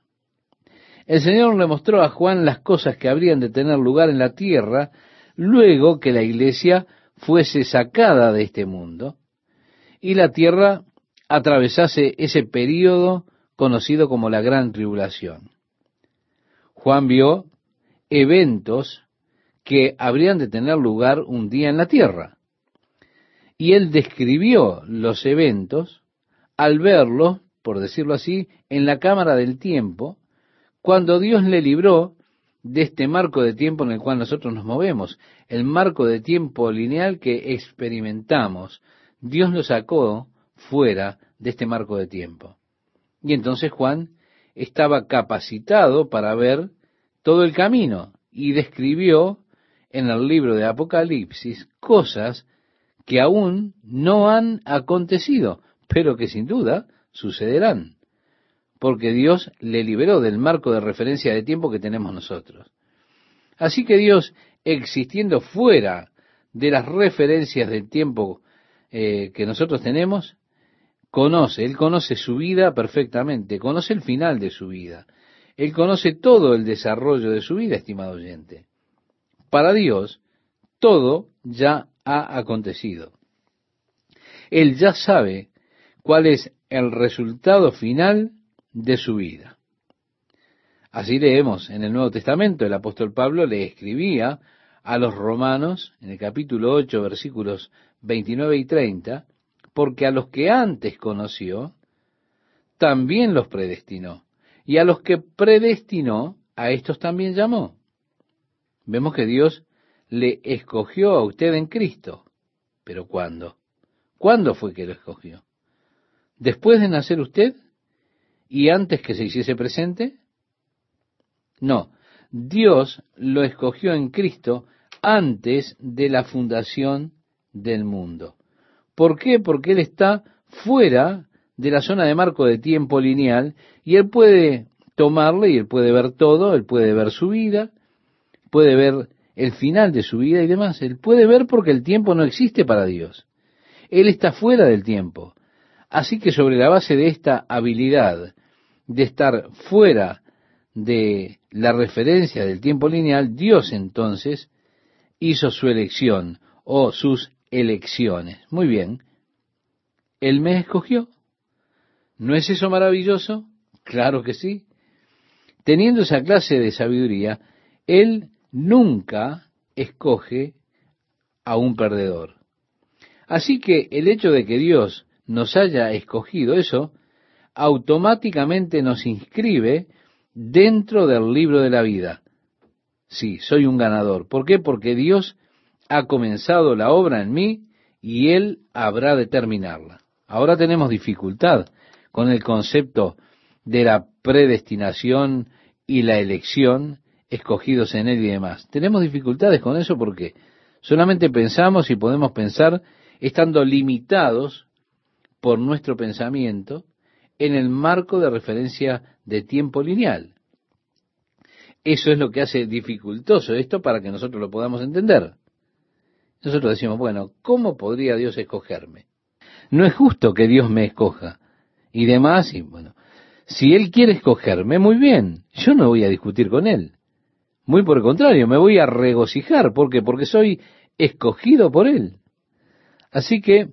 [1.06, 4.34] El Señor le mostró a Juan las cosas que habrían de tener lugar en la
[4.34, 4.90] tierra
[5.36, 9.16] luego que la iglesia fuese sacada de este mundo
[10.00, 10.82] y la tierra
[11.28, 13.24] atravesase ese período
[13.56, 15.50] conocido como la gran tribulación.
[16.74, 17.46] Juan vio
[18.08, 19.02] eventos
[19.68, 22.38] que habrían de tener lugar un día en la tierra
[23.58, 26.02] y él describió los eventos
[26.56, 30.16] al verlos, por decirlo así, en la cámara del tiempo,
[30.80, 32.14] cuando Dios le libró
[32.62, 36.72] de este marco de tiempo en el cual nosotros nos movemos, el marco de tiempo
[36.72, 38.80] lineal que experimentamos.
[39.20, 42.56] Dios lo sacó fuera de este marco de tiempo.
[43.22, 44.12] Y entonces Juan
[44.54, 46.70] estaba capacitado para ver
[47.22, 49.40] todo el camino y describió
[49.90, 52.46] en el libro de Apocalipsis cosas
[53.06, 57.96] que aún no han acontecido, pero que sin duda sucederán,
[58.78, 62.70] porque Dios le liberó del marco de referencia de tiempo que tenemos nosotros.
[63.56, 66.10] Así que Dios, existiendo fuera
[66.52, 68.42] de las referencias del tiempo
[68.90, 70.36] eh, que nosotros tenemos,
[71.10, 75.06] conoce, Él conoce su vida perfectamente, conoce el final de su vida,
[75.56, 78.66] Él conoce todo el desarrollo de su vida, estimado oyente.
[79.50, 80.20] Para Dios,
[80.78, 83.12] todo ya ha acontecido.
[84.50, 85.48] Él ya sabe
[86.02, 88.32] cuál es el resultado final
[88.72, 89.58] de su vida.
[90.90, 94.40] Así leemos en el Nuevo Testamento, el apóstol Pablo le escribía
[94.82, 99.26] a los romanos en el capítulo 8, versículos 29 y 30,
[99.74, 101.74] porque a los que antes conoció,
[102.78, 104.24] también los predestinó.
[104.64, 107.77] Y a los que predestinó, a estos también llamó.
[108.88, 109.64] Vemos que Dios
[110.08, 112.24] le escogió a usted en Cristo.
[112.84, 113.56] ¿Pero cuándo?
[114.16, 115.44] ¿Cuándo fue que lo escogió?
[116.38, 117.54] ¿Después de nacer usted?
[118.48, 120.16] ¿Y antes que se hiciese presente?
[121.60, 121.90] No,
[122.30, 124.64] Dios lo escogió en Cristo
[125.02, 127.12] antes de la fundación
[127.52, 128.36] del mundo.
[128.94, 129.38] ¿Por qué?
[129.38, 130.24] Porque Él está
[130.64, 133.54] fuera de la zona de marco de tiempo lineal
[133.84, 137.70] y Él puede tomarle y Él puede ver todo, Él puede ver su vida,
[138.50, 140.82] puede ver el final de su vida y demás.
[140.82, 143.26] Él puede ver porque el tiempo no existe para Dios.
[143.88, 145.34] Él está fuera del tiempo.
[145.90, 148.34] Así que sobre la base de esta habilidad
[148.86, 150.22] de estar fuera
[150.74, 154.50] de la referencia del tiempo lineal, Dios entonces
[155.18, 158.38] hizo su elección o sus elecciones.
[158.50, 159.02] Muy bien.
[160.20, 161.08] Él me escogió.
[162.18, 163.44] ¿No es eso maravilloso?
[163.84, 164.66] Claro que sí.
[165.64, 167.40] Teniendo esa clase de sabiduría,
[167.86, 169.46] Él nunca
[169.76, 170.54] escoge
[171.44, 172.34] a un perdedor.
[173.26, 176.92] Así que el hecho de que Dios nos haya escogido eso,
[177.54, 179.86] automáticamente nos inscribe
[180.34, 182.22] dentro del libro de la vida.
[183.08, 184.28] Sí, soy un ganador.
[184.28, 184.58] ¿Por qué?
[184.58, 185.36] Porque Dios
[185.88, 187.64] ha comenzado la obra en mí
[188.00, 190.00] y Él habrá de terminarla.
[190.26, 191.66] Ahora tenemos dificultad
[192.12, 193.16] con el concepto
[193.64, 195.48] de la predestinación
[195.86, 198.68] y la elección escogidos en Él y demás.
[198.70, 200.34] Tenemos dificultades con eso porque
[200.80, 202.82] solamente pensamos y podemos pensar
[203.20, 204.66] estando limitados
[205.40, 206.84] por nuestro pensamiento
[207.38, 210.34] en el marco de referencia de tiempo lineal.
[211.84, 215.34] Eso es lo que hace dificultoso esto para que nosotros lo podamos entender.
[216.42, 219.06] Nosotros decimos, bueno, ¿cómo podría Dios escogerme?
[219.70, 221.40] No es justo que Dios me escoja.
[221.92, 222.94] Y demás, y bueno,
[223.46, 226.97] si Él quiere escogerme, muy bien, yo no voy a discutir con Él.
[227.68, 229.74] Muy por el contrario, me voy a regocijar.
[229.74, 230.00] ¿Por qué?
[230.00, 230.58] Porque soy
[230.96, 232.16] escogido por Él.
[233.12, 233.68] Así que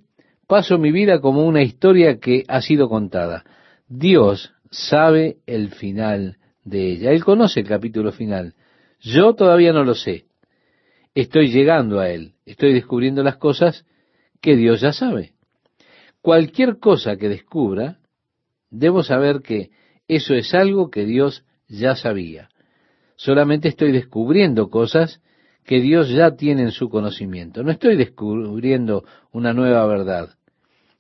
[0.48, 3.46] paso mi vida como una historia que ha sido contada.
[3.88, 7.12] Dios sabe el final de ella.
[7.12, 8.56] Él conoce el capítulo final.
[9.00, 10.26] Yo todavía no lo sé.
[11.14, 12.34] Estoy llegando a Él.
[12.46, 13.86] Estoy descubriendo las cosas
[14.42, 15.36] que Dios ya sabe.
[16.22, 18.00] Cualquier cosa que descubra,
[18.70, 19.70] debo saber que
[20.10, 22.50] eso es algo que Dios ya sabía.
[23.16, 25.22] Solamente estoy descubriendo cosas
[25.64, 27.64] que Dios ya tiene en su conocimiento.
[27.64, 30.30] No estoy descubriendo una nueva verdad.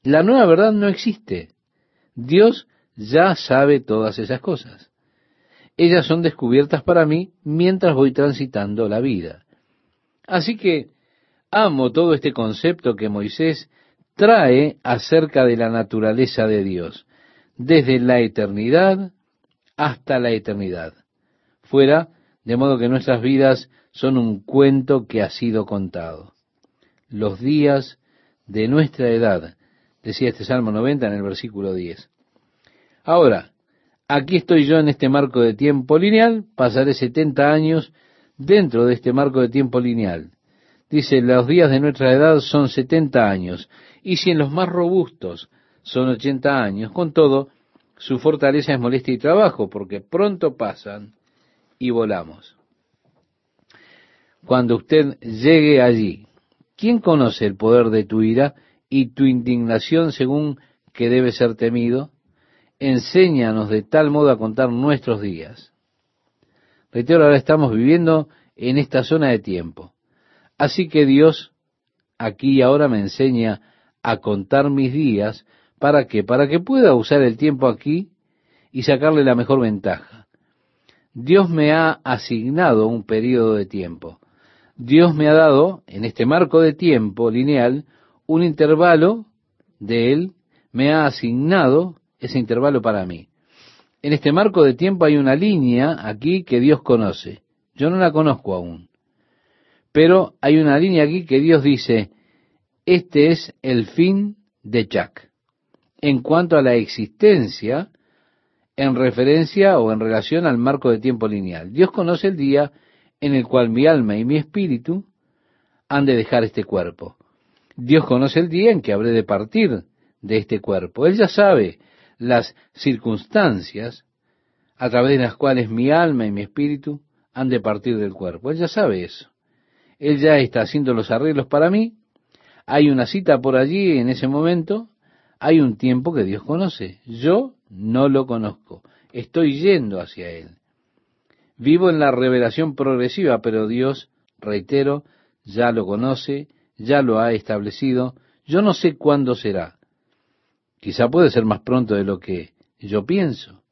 [0.03, 1.49] La nueva verdad no existe.
[2.15, 4.91] Dios ya sabe todas esas cosas.
[5.77, 9.45] Ellas son descubiertas para mí mientras voy transitando la vida.
[10.25, 10.89] Así que
[11.51, 13.69] amo todo este concepto que Moisés
[14.15, 17.05] trae acerca de la naturaleza de Dios,
[17.57, 19.11] desde la eternidad
[19.75, 20.93] hasta la eternidad.
[21.65, 22.09] Fuera,
[22.43, 26.33] de modo que nuestras vidas son un cuento que ha sido contado.
[27.09, 27.97] Los días
[28.45, 29.55] de nuestra edad,
[30.03, 32.09] decía este Salmo 90 en el versículo 10.
[33.03, 33.51] Ahora,
[34.07, 37.91] aquí estoy yo en este marco de tiempo lineal, pasaré 70 años
[38.37, 40.31] dentro de este marco de tiempo lineal.
[40.89, 43.69] Dice, los días de nuestra edad son 70 años,
[44.03, 45.49] y si en los más robustos
[45.81, 47.49] son 80 años, con todo,
[47.97, 51.13] su fortaleza es molestia y trabajo, porque pronto pasan
[51.79, 52.55] y volamos.
[54.45, 56.27] Cuando usted llegue allí,
[56.75, 58.53] ¿quién conoce el poder de tu ira
[58.89, 60.59] y tu indignación según
[60.93, 62.11] que debe ser temido?
[62.79, 65.73] Enséñanos de tal modo a contar nuestros días.
[66.91, 69.93] Reitero, ahora estamos viviendo en esta zona de tiempo.
[70.57, 71.51] Así que Dios
[72.17, 73.61] aquí y ahora me enseña
[74.03, 75.45] a contar mis días.
[75.79, 76.23] ¿Para qué?
[76.23, 78.11] Para que pueda usar el tiempo aquí
[78.71, 80.24] y sacarle la mejor ventaja.
[81.15, 84.19] Dios me ha asignado un periodo de tiempo.
[84.75, 87.85] Dios me ha dado, en este marco de tiempo lineal,
[88.27, 89.25] un intervalo
[89.79, 90.31] de Él,
[90.73, 93.29] me ha asignado ese intervalo para mí.
[94.01, 97.43] En este marco de tiempo hay una línea aquí que Dios conoce.
[97.75, 98.89] Yo no la conozco aún.
[99.93, 102.11] Pero hay una línea aquí que Dios dice,
[102.85, 105.31] este es el fin de Jack.
[106.01, 107.89] En cuanto a la existencia,
[108.77, 111.71] en referencia o en relación al marco de tiempo lineal.
[111.71, 112.71] Dios conoce el día
[113.21, 115.05] en el cual mi alma y mi espíritu
[115.87, 117.15] han de dejar este cuerpo.
[117.77, 119.83] Dios conoce el día en que habré de partir
[120.21, 121.05] de este cuerpo.
[121.05, 121.79] Él ya sabe
[122.17, 124.05] las circunstancias
[124.77, 127.01] a través de las cuales mi alma y mi espíritu
[127.33, 128.51] han de partir del cuerpo.
[128.51, 129.29] Él ya sabe eso.
[129.99, 131.95] Él ya está haciendo los arreglos para mí.
[132.65, 134.89] Hay una cita por allí en ese momento.
[135.39, 136.99] Hay un tiempo que Dios conoce.
[137.05, 138.81] Yo no lo conozco.
[139.11, 140.49] Estoy yendo hacia Él.
[141.57, 144.09] Vivo en la revelación progresiva, pero Dios,
[144.39, 145.03] reitero,
[145.43, 148.15] ya lo conoce, ya lo ha establecido.
[148.45, 149.77] Yo no sé cuándo será.
[150.79, 153.63] Quizá puede ser más pronto de lo que yo pienso.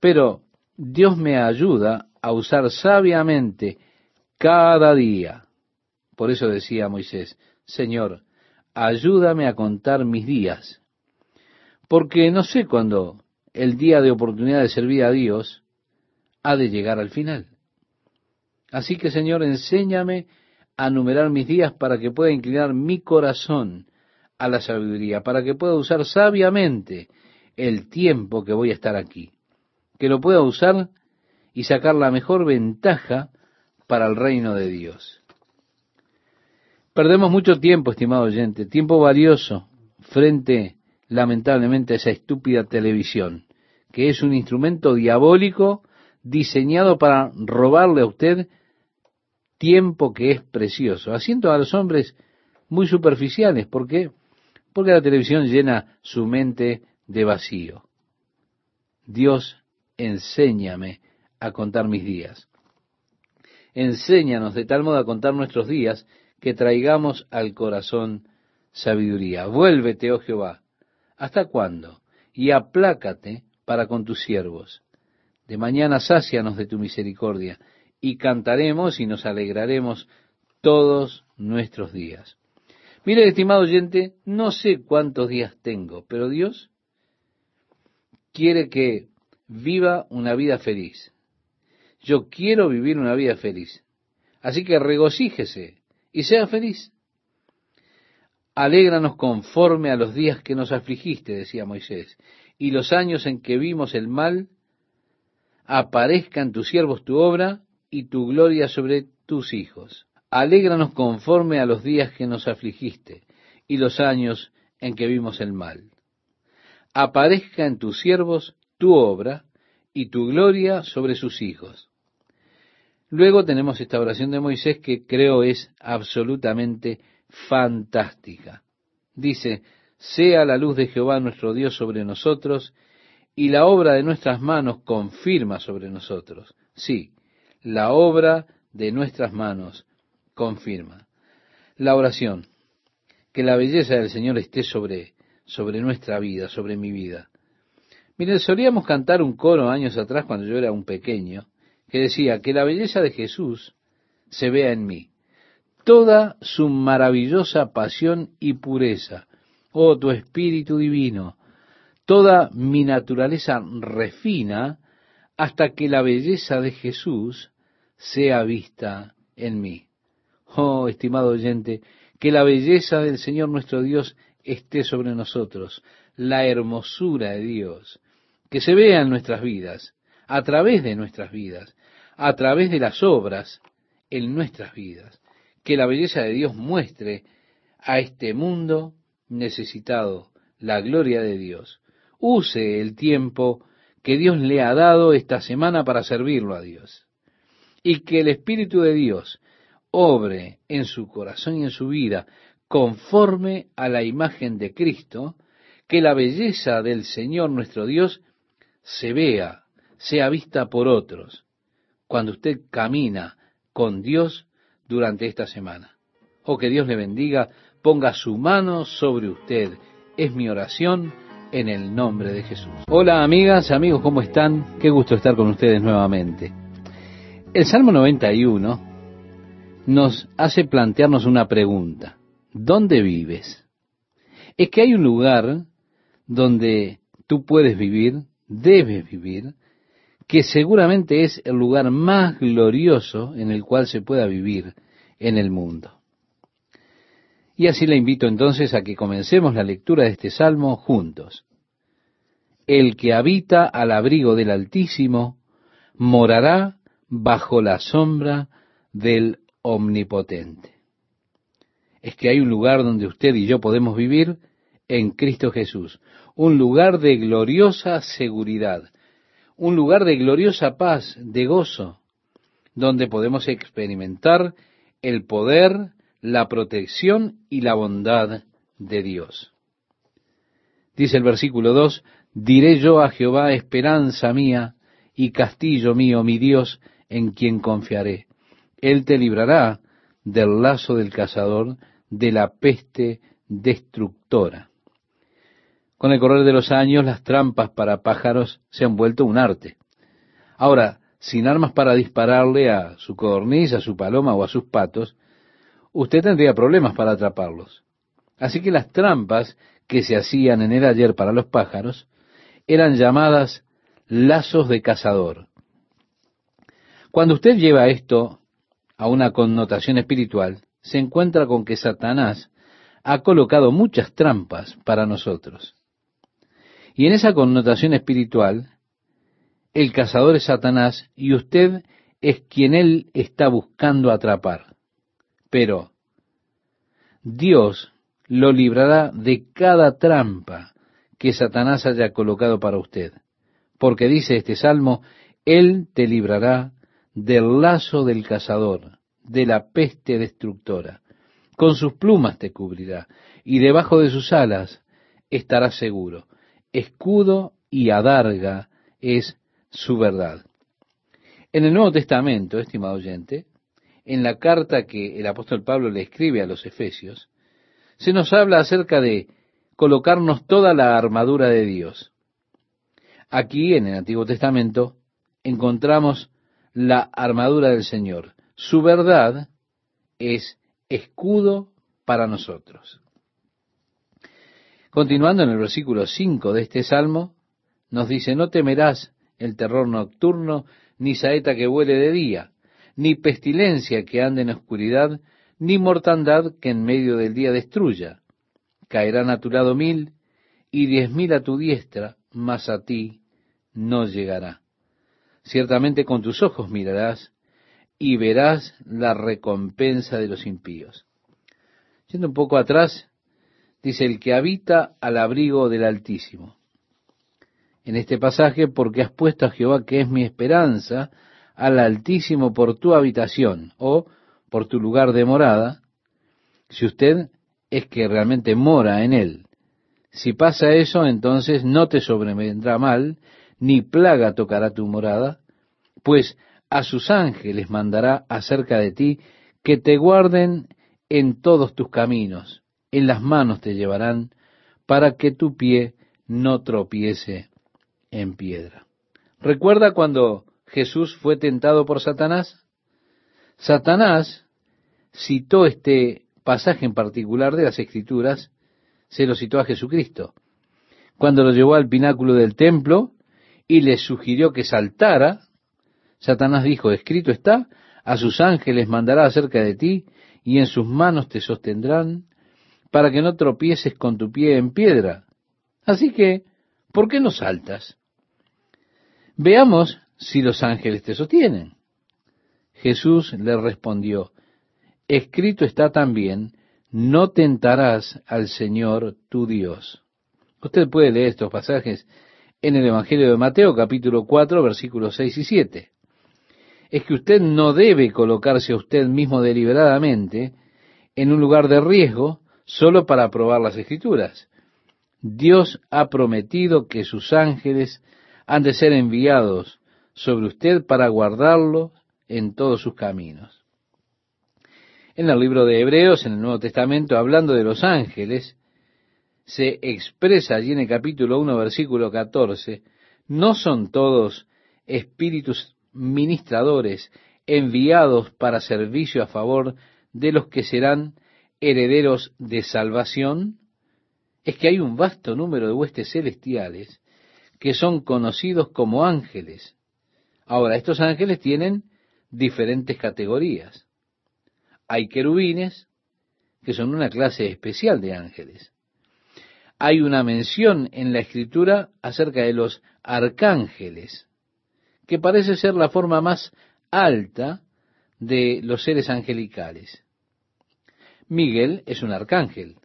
[0.00, 0.42] Pero
[0.76, 3.78] Dios me ayuda a usar sabiamente
[4.38, 5.44] cada día.
[6.14, 8.22] Por eso decía Moisés, Señor,
[8.74, 10.77] ayúdame a contar mis días,
[11.88, 13.22] porque no sé cuándo
[13.52, 15.62] el día de oportunidad de servir a Dios
[16.42, 17.46] ha de llegar al final.
[18.70, 20.26] Así que, Señor, enséñame
[20.76, 23.86] a numerar mis días para que pueda inclinar mi corazón
[24.38, 27.08] a la sabiduría, para que pueda usar sabiamente
[27.56, 29.32] el tiempo que voy a estar aquí,
[29.98, 30.90] que lo pueda usar
[31.52, 33.30] y sacar la mejor ventaja
[33.88, 35.24] para el reino de Dios.
[36.94, 39.68] Perdemos mucho tiempo, estimado oyente, tiempo valioso
[40.00, 40.77] frente,
[41.08, 43.46] lamentablemente, esa estúpida televisión,
[43.92, 45.82] que es un instrumento diabólico
[46.22, 48.48] diseñado para robarle a usted
[49.56, 52.14] tiempo que es precioso, haciendo a los hombres
[52.68, 53.66] muy superficiales.
[53.66, 54.10] ¿Por qué?
[54.72, 57.82] Porque la televisión llena su mente de vacío.
[59.04, 59.56] Dios,
[59.96, 61.00] enséñame
[61.40, 62.48] a contar mis días.
[63.74, 66.06] Enséñanos de tal modo a contar nuestros días
[66.40, 68.28] que traigamos al corazón
[68.72, 69.46] sabiduría.
[69.46, 70.62] Vuélvete, oh Jehová.
[71.18, 72.00] ¿Hasta cuándo?
[72.32, 74.82] Y aplácate para con tus siervos
[75.48, 77.58] de mañana sácianos de tu misericordia,
[78.00, 80.06] y cantaremos y nos alegraremos
[80.60, 82.36] todos nuestros días.
[83.04, 86.70] Mire, estimado oyente, no sé cuántos días tengo, pero Dios
[88.32, 89.08] quiere que
[89.48, 91.12] viva una vida feliz.
[92.02, 93.82] Yo quiero vivir una vida feliz.
[94.40, 95.78] Así que regocíjese
[96.12, 96.92] y sea feliz.
[98.60, 102.18] Alégranos conforme a los días que nos afligiste, decía Moisés,
[102.58, 104.48] y los años en que vimos el mal
[105.64, 110.08] aparezca en tus siervos tu obra y tu gloria sobre tus hijos.
[110.28, 113.22] Alégranos conforme a los días que nos afligiste
[113.68, 115.92] y los años en que vimos el mal.
[116.92, 119.44] Aparezca en tus siervos tu obra
[119.94, 121.90] y tu gloria sobre sus hijos.
[123.08, 126.98] Luego tenemos esta oración de Moisés que creo es absolutamente
[127.28, 128.62] fantástica.
[129.14, 129.62] Dice,
[129.96, 132.72] sea la luz de Jehová nuestro Dios sobre nosotros
[133.34, 136.54] y la obra de nuestras manos confirma sobre nosotros.
[136.74, 137.12] Sí,
[137.62, 139.86] la obra de nuestras manos
[140.34, 141.06] confirma.
[141.76, 142.46] La oración,
[143.32, 145.14] que la belleza del Señor esté sobre,
[145.44, 147.28] sobre nuestra vida, sobre mi vida.
[148.16, 151.46] Miren, solíamos cantar un coro años atrás cuando yo era un pequeño,
[151.88, 153.74] que decía que la belleza de Jesús
[154.30, 155.10] se vea en mí.
[155.84, 159.26] Toda su maravillosa pasión y pureza.
[159.72, 161.36] Oh, tu espíritu divino.
[162.04, 164.78] Toda mi naturaleza refina
[165.36, 167.50] hasta que la belleza de Jesús
[167.96, 169.86] sea vista en mí.
[170.56, 171.80] Oh, estimado oyente,
[172.18, 175.82] que la belleza del Señor nuestro Dios esté sobre nosotros,
[176.16, 178.00] la hermosura de Dios,
[178.50, 179.94] que se vea en nuestras vidas,
[180.26, 181.74] a través de nuestras vidas,
[182.16, 183.60] a través de las obras
[184.10, 185.20] en nuestras vidas,
[185.68, 187.24] que la belleza de Dios muestre
[187.78, 188.94] a este mundo
[189.28, 191.82] necesitado la gloria de Dios.
[192.18, 193.66] Use el tiempo
[194.02, 197.06] que Dios le ha dado esta semana para servirlo a Dios.
[197.82, 199.40] Y que el Espíritu de Dios
[199.90, 202.26] obre en su corazón y en su vida
[202.66, 205.36] conforme a la imagen de Cristo,
[205.86, 208.22] que la belleza del Señor nuestro Dios
[208.80, 209.64] se vea,
[209.98, 211.44] sea vista por otros,
[212.06, 213.36] cuando usted camina
[213.74, 214.47] con Dios
[214.88, 215.96] durante esta semana.
[216.44, 217.48] Oh, que Dios le bendiga,
[217.82, 219.72] ponga su mano sobre usted.
[220.16, 221.12] Es mi oración
[221.52, 222.72] en el nombre de Jesús.
[222.88, 224.78] Hola amigas, amigos, ¿cómo están?
[224.80, 226.52] Qué gusto estar con ustedes nuevamente.
[227.52, 228.88] El Salmo 91
[229.86, 232.16] nos hace plantearnos una pregunta.
[232.52, 233.64] ¿Dónde vives?
[234.56, 235.64] Es que hay un lugar
[236.26, 239.54] donde tú puedes vivir debes vivir,
[240.28, 244.74] que seguramente es el lugar más glorioso en el cual se pueda vivir
[245.18, 245.98] en el mundo.
[247.56, 251.44] Y así le invito entonces a que comencemos la lectura de este salmo juntos.
[252.66, 255.38] El que habita al abrigo del Altísimo
[255.94, 256.76] morará
[257.08, 258.48] bajo la sombra
[258.92, 260.74] del Omnipotente.
[262.02, 264.36] Es que hay un lugar donde usted y yo podemos vivir
[264.88, 266.00] en Cristo Jesús,
[266.36, 268.90] un lugar de gloriosa seguridad,
[269.58, 271.98] un lugar de gloriosa paz, de gozo,
[272.74, 274.54] donde podemos experimentar
[275.02, 275.90] el poder,
[276.20, 278.44] la protección y la bondad
[278.78, 279.52] de Dios.
[280.96, 282.04] Dice el versículo 2,
[282.34, 284.76] diré yo a Jehová esperanza mía
[285.14, 288.26] y castillo mío, mi Dios, en quien confiaré.
[288.76, 289.80] Él te librará
[290.22, 291.76] del lazo del cazador,
[292.10, 294.70] de la peste destructora.
[295.98, 299.76] Con el correr de los años, las trampas para pájaros se han vuelto un arte.
[300.56, 305.16] Ahora, sin armas para dispararle a su codorniz, a su paloma o a sus patos,
[305.92, 307.82] usted tendría problemas para atraparlos.
[308.38, 309.56] Así que las trampas
[309.88, 312.08] que se hacían en el ayer para los pájaros
[312.68, 313.64] eran llamadas
[314.06, 315.48] lazos de cazador.
[317.10, 318.38] Cuando usted lleva esto
[318.96, 322.50] a una connotación espiritual, se encuentra con que Satanás
[323.02, 325.74] ha colocado muchas trampas para nosotros.
[326.98, 328.70] Y en esa connotación espiritual,
[329.72, 331.84] el cazador es Satanás y usted
[332.20, 334.74] es quien él está buscando atrapar.
[335.48, 335.92] Pero
[337.22, 337.92] Dios
[338.26, 340.72] lo librará de cada trampa
[341.18, 343.12] que Satanás haya colocado para usted.
[343.78, 345.02] Porque dice este salmo,
[345.44, 346.72] Él te librará
[347.14, 351.02] del lazo del cazador, de la peste destructora.
[351.56, 353.06] Con sus plumas te cubrirá,
[353.44, 354.82] y debajo de sus alas
[355.30, 356.26] estarás seguro
[356.72, 358.68] escudo y adarga
[359.00, 359.38] es
[359.70, 360.44] su verdad.
[361.52, 363.46] En el Nuevo Testamento, estimado oyente,
[364.04, 367.28] en la carta que el apóstol Pablo le escribe a los Efesios,
[367.98, 369.28] se nos habla acerca de
[369.76, 372.12] colocarnos toda la armadura de Dios.
[373.30, 374.96] Aquí, en el Antiguo Testamento,
[375.42, 376.30] encontramos
[376.72, 378.34] la armadura del Señor.
[378.54, 379.48] Su verdad
[380.18, 380.58] es
[380.88, 381.72] escudo
[382.04, 383.00] para nosotros.
[384.90, 387.34] Continuando en el versículo 5 de este salmo,
[387.90, 390.64] nos dice, no temerás el terror nocturno,
[390.98, 392.50] ni saeta que vuele de día,
[392.96, 395.20] ni pestilencia que ande en oscuridad,
[395.58, 398.20] ni mortandad que en medio del día destruya.
[398.88, 400.12] Caerán a tu lado mil
[400.70, 403.20] y diez mil a tu diestra, mas a ti
[403.74, 404.62] no llegará.
[405.42, 407.32] Ciertamente con tus ojos mirarás
[407.98, 411.06] y verás la recompensa de los impíos.
[412.08, 413.08] Yendo un poco atrás,
[413.82, 416.56] dice el que habita al abrigo del Altísimo.
[417.84, 421.10] En este pasaje, porque has puesto a Jehová, que es mi esperanza,
[421.54, 424.06] al Altísimo por tu habitación o
[424.50, 425.80] por tu lugar de morada,
[426.68, 427.30] si usted
[427.70, 429.44] es que realmente mora en él,
[430.10, 433.18] Si pasa eso, entonces no te sobrevendrá mal,
[433.60, 435.40] ni plaga tocará tu morada,
[436.02, 436.36] pues
[436.70, 439.20] a sus ángeles mandará acerca de ti
[439.62, 440.68] que te guarden
[441.08, 444.30] en todos tus caminos, en las manos te llevarán,
[444.86, 445.94] para que tu pie
[446.26, 447.50] no tropiece
[448.10, 448.86] en piedra.
[449.40, 452.64] ¿Recuerda cuando Jesús fue tentado por Satanás?
[453.56, 454.46] Satanás
[455.12, 458.50] citó este pasaje en particular de las Escrituras,
[459.08, 460.34] se lo citó a Jesucristo.
[461.16, 463.12] Cuando lo llevó al pináculo del templo
[463.66, 465.40] y le sugirió que saltara,
[466.18, 467.68] Satanás dijo, escrito está,
[468.04, 470.06] a sus ángeles mandará acerca de ti
[470.42, 472.24] y en sus manos te sostendrán
[472.90, 475.24] para que no tropieces con tu pie en piedra.
[475.84, 476.44] Así que,
[476.92, 477.96] ¿por qué no saltas?
[479.36, 481.74] Veamos si los ángeles te sostienen.
[482.74, 484.32] Jesús le respondió,
[485.06, 486.52] escrito está también,
[486.90, 490.02] no tentarás al Señor tu Dios.
[490.62, 492.06] Usted puede leer estos pasajes
[492.62, 495.90] en el Evangelio de Mateo capítulo 4 versículos 6 y 7.
[496.90, 500.54] Es que usted no debe colocarse a usted mismo deliberadamente
[501.14, 504.46] en un lugar de riesgo solo para aprobar las escrituras.
[505.22, 508.04] Dios ha prometido que sus ángeles
[508.46, 509.80] han de ser enviados
[510.12, 511.92] sobre usted para guardarlo
[512.28, 513.64] en todos sus caminos.
[515.16, 518.56] En el libro de Hebreos, en el Nuevo Testamento, hablando de los ángeles,
[519.46, 522.82] se expresa allí en el capítulo 1, versículo 14,
[523.28, 524.46] no son todos
[524.86, 527.10] espíritus ministradores
[527.46, 529.74] enviados para servicio a favor
[530.12, 531.14] de los que serán
[531.60, 533.58] herederos de salvación?
[534.44, 537.00] Es que hay un vasto número de huestes celestiales
[537.58, 539.76] que son conocidos como ángeles.
[540.46, 541.84] Ahora, estos ángeles tienen
[542.30, 543.86] diferentes categorías.
[544.86, 545.88] Hay querubines,
[546.64, 548.72] que son una clase especial de ángeles.
[549.78, 554.26] Hay una mención en la escritura acerca de los arcángeles,
[555.06, 556.52] que parece ser la forma más
[556.90, 557.62] alta
[558.18, 560.02] de los seres angelicales.
[561.28, 562.76] Miguel es un arcángel.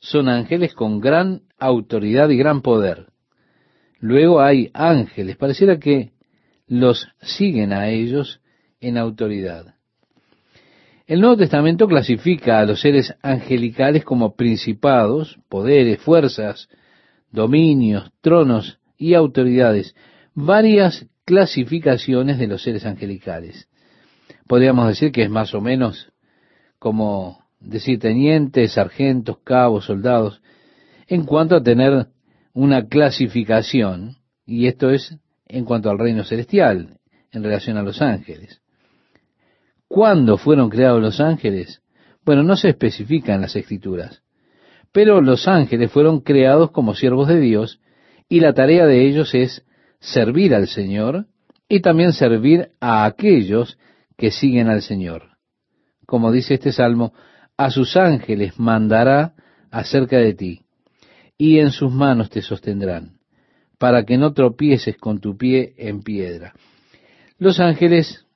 [0.00, 3.06] Son ángeles con gran autoridad y gran poder.
[3.98, 6.12] Luego hay ángeles, pareciera que
[6.66, 8.40] los siguen a ellos
[8.80, 9.74] en autoridad.
[11.06, 16.68] El Nuevo Testamento clasifica a los seres angelicales como principados, poderes, fuerzas,
[17.32, 19.96] dominios, tronos y autoridades,
[20.34, 23.68] varias clasificaciones de los seres angelicales.
[24.46, 26.12] Podríamos decir que es más o menos
[26.80, 30.42] como decir tenientes, sargentos, cabos, soldados,
[31.06, 32.08] en cuanto a tener
[32.52, 34.16] una clasificación,
[34.46, 35.16] y esto es
[35.46, 36.98] en cuanto al reino celestial,
[37.30, 38.60] en relación a los ángeles.
[39.86, 41.82] ¿Cuándo fueron creados los ángeles?
[42.24, 44.22] Bueno, no se especifica en las escrituras,
[44.90, 47.80] pero los ángeles fueron creados como siervos de Dios
[48.28, 49.64] y la tarea de ellos es
[49.98, 51.26] servir al Señor
[51.68, 53.78] y también servir a aquellos
[54.16, 55.29] que siguen al Señor.
[56.10, 57.12] Como dice este salmo,
[57.56, 59.34] a sus ángeles mandará
[59.70, 60.62] acerca de ti
[61.38, 63.20] y en sus manos te sostendrán,
[63.78, 66.52] para que no tropieces con tu pie en piedra.
[67.38, 68.26] Los ángeles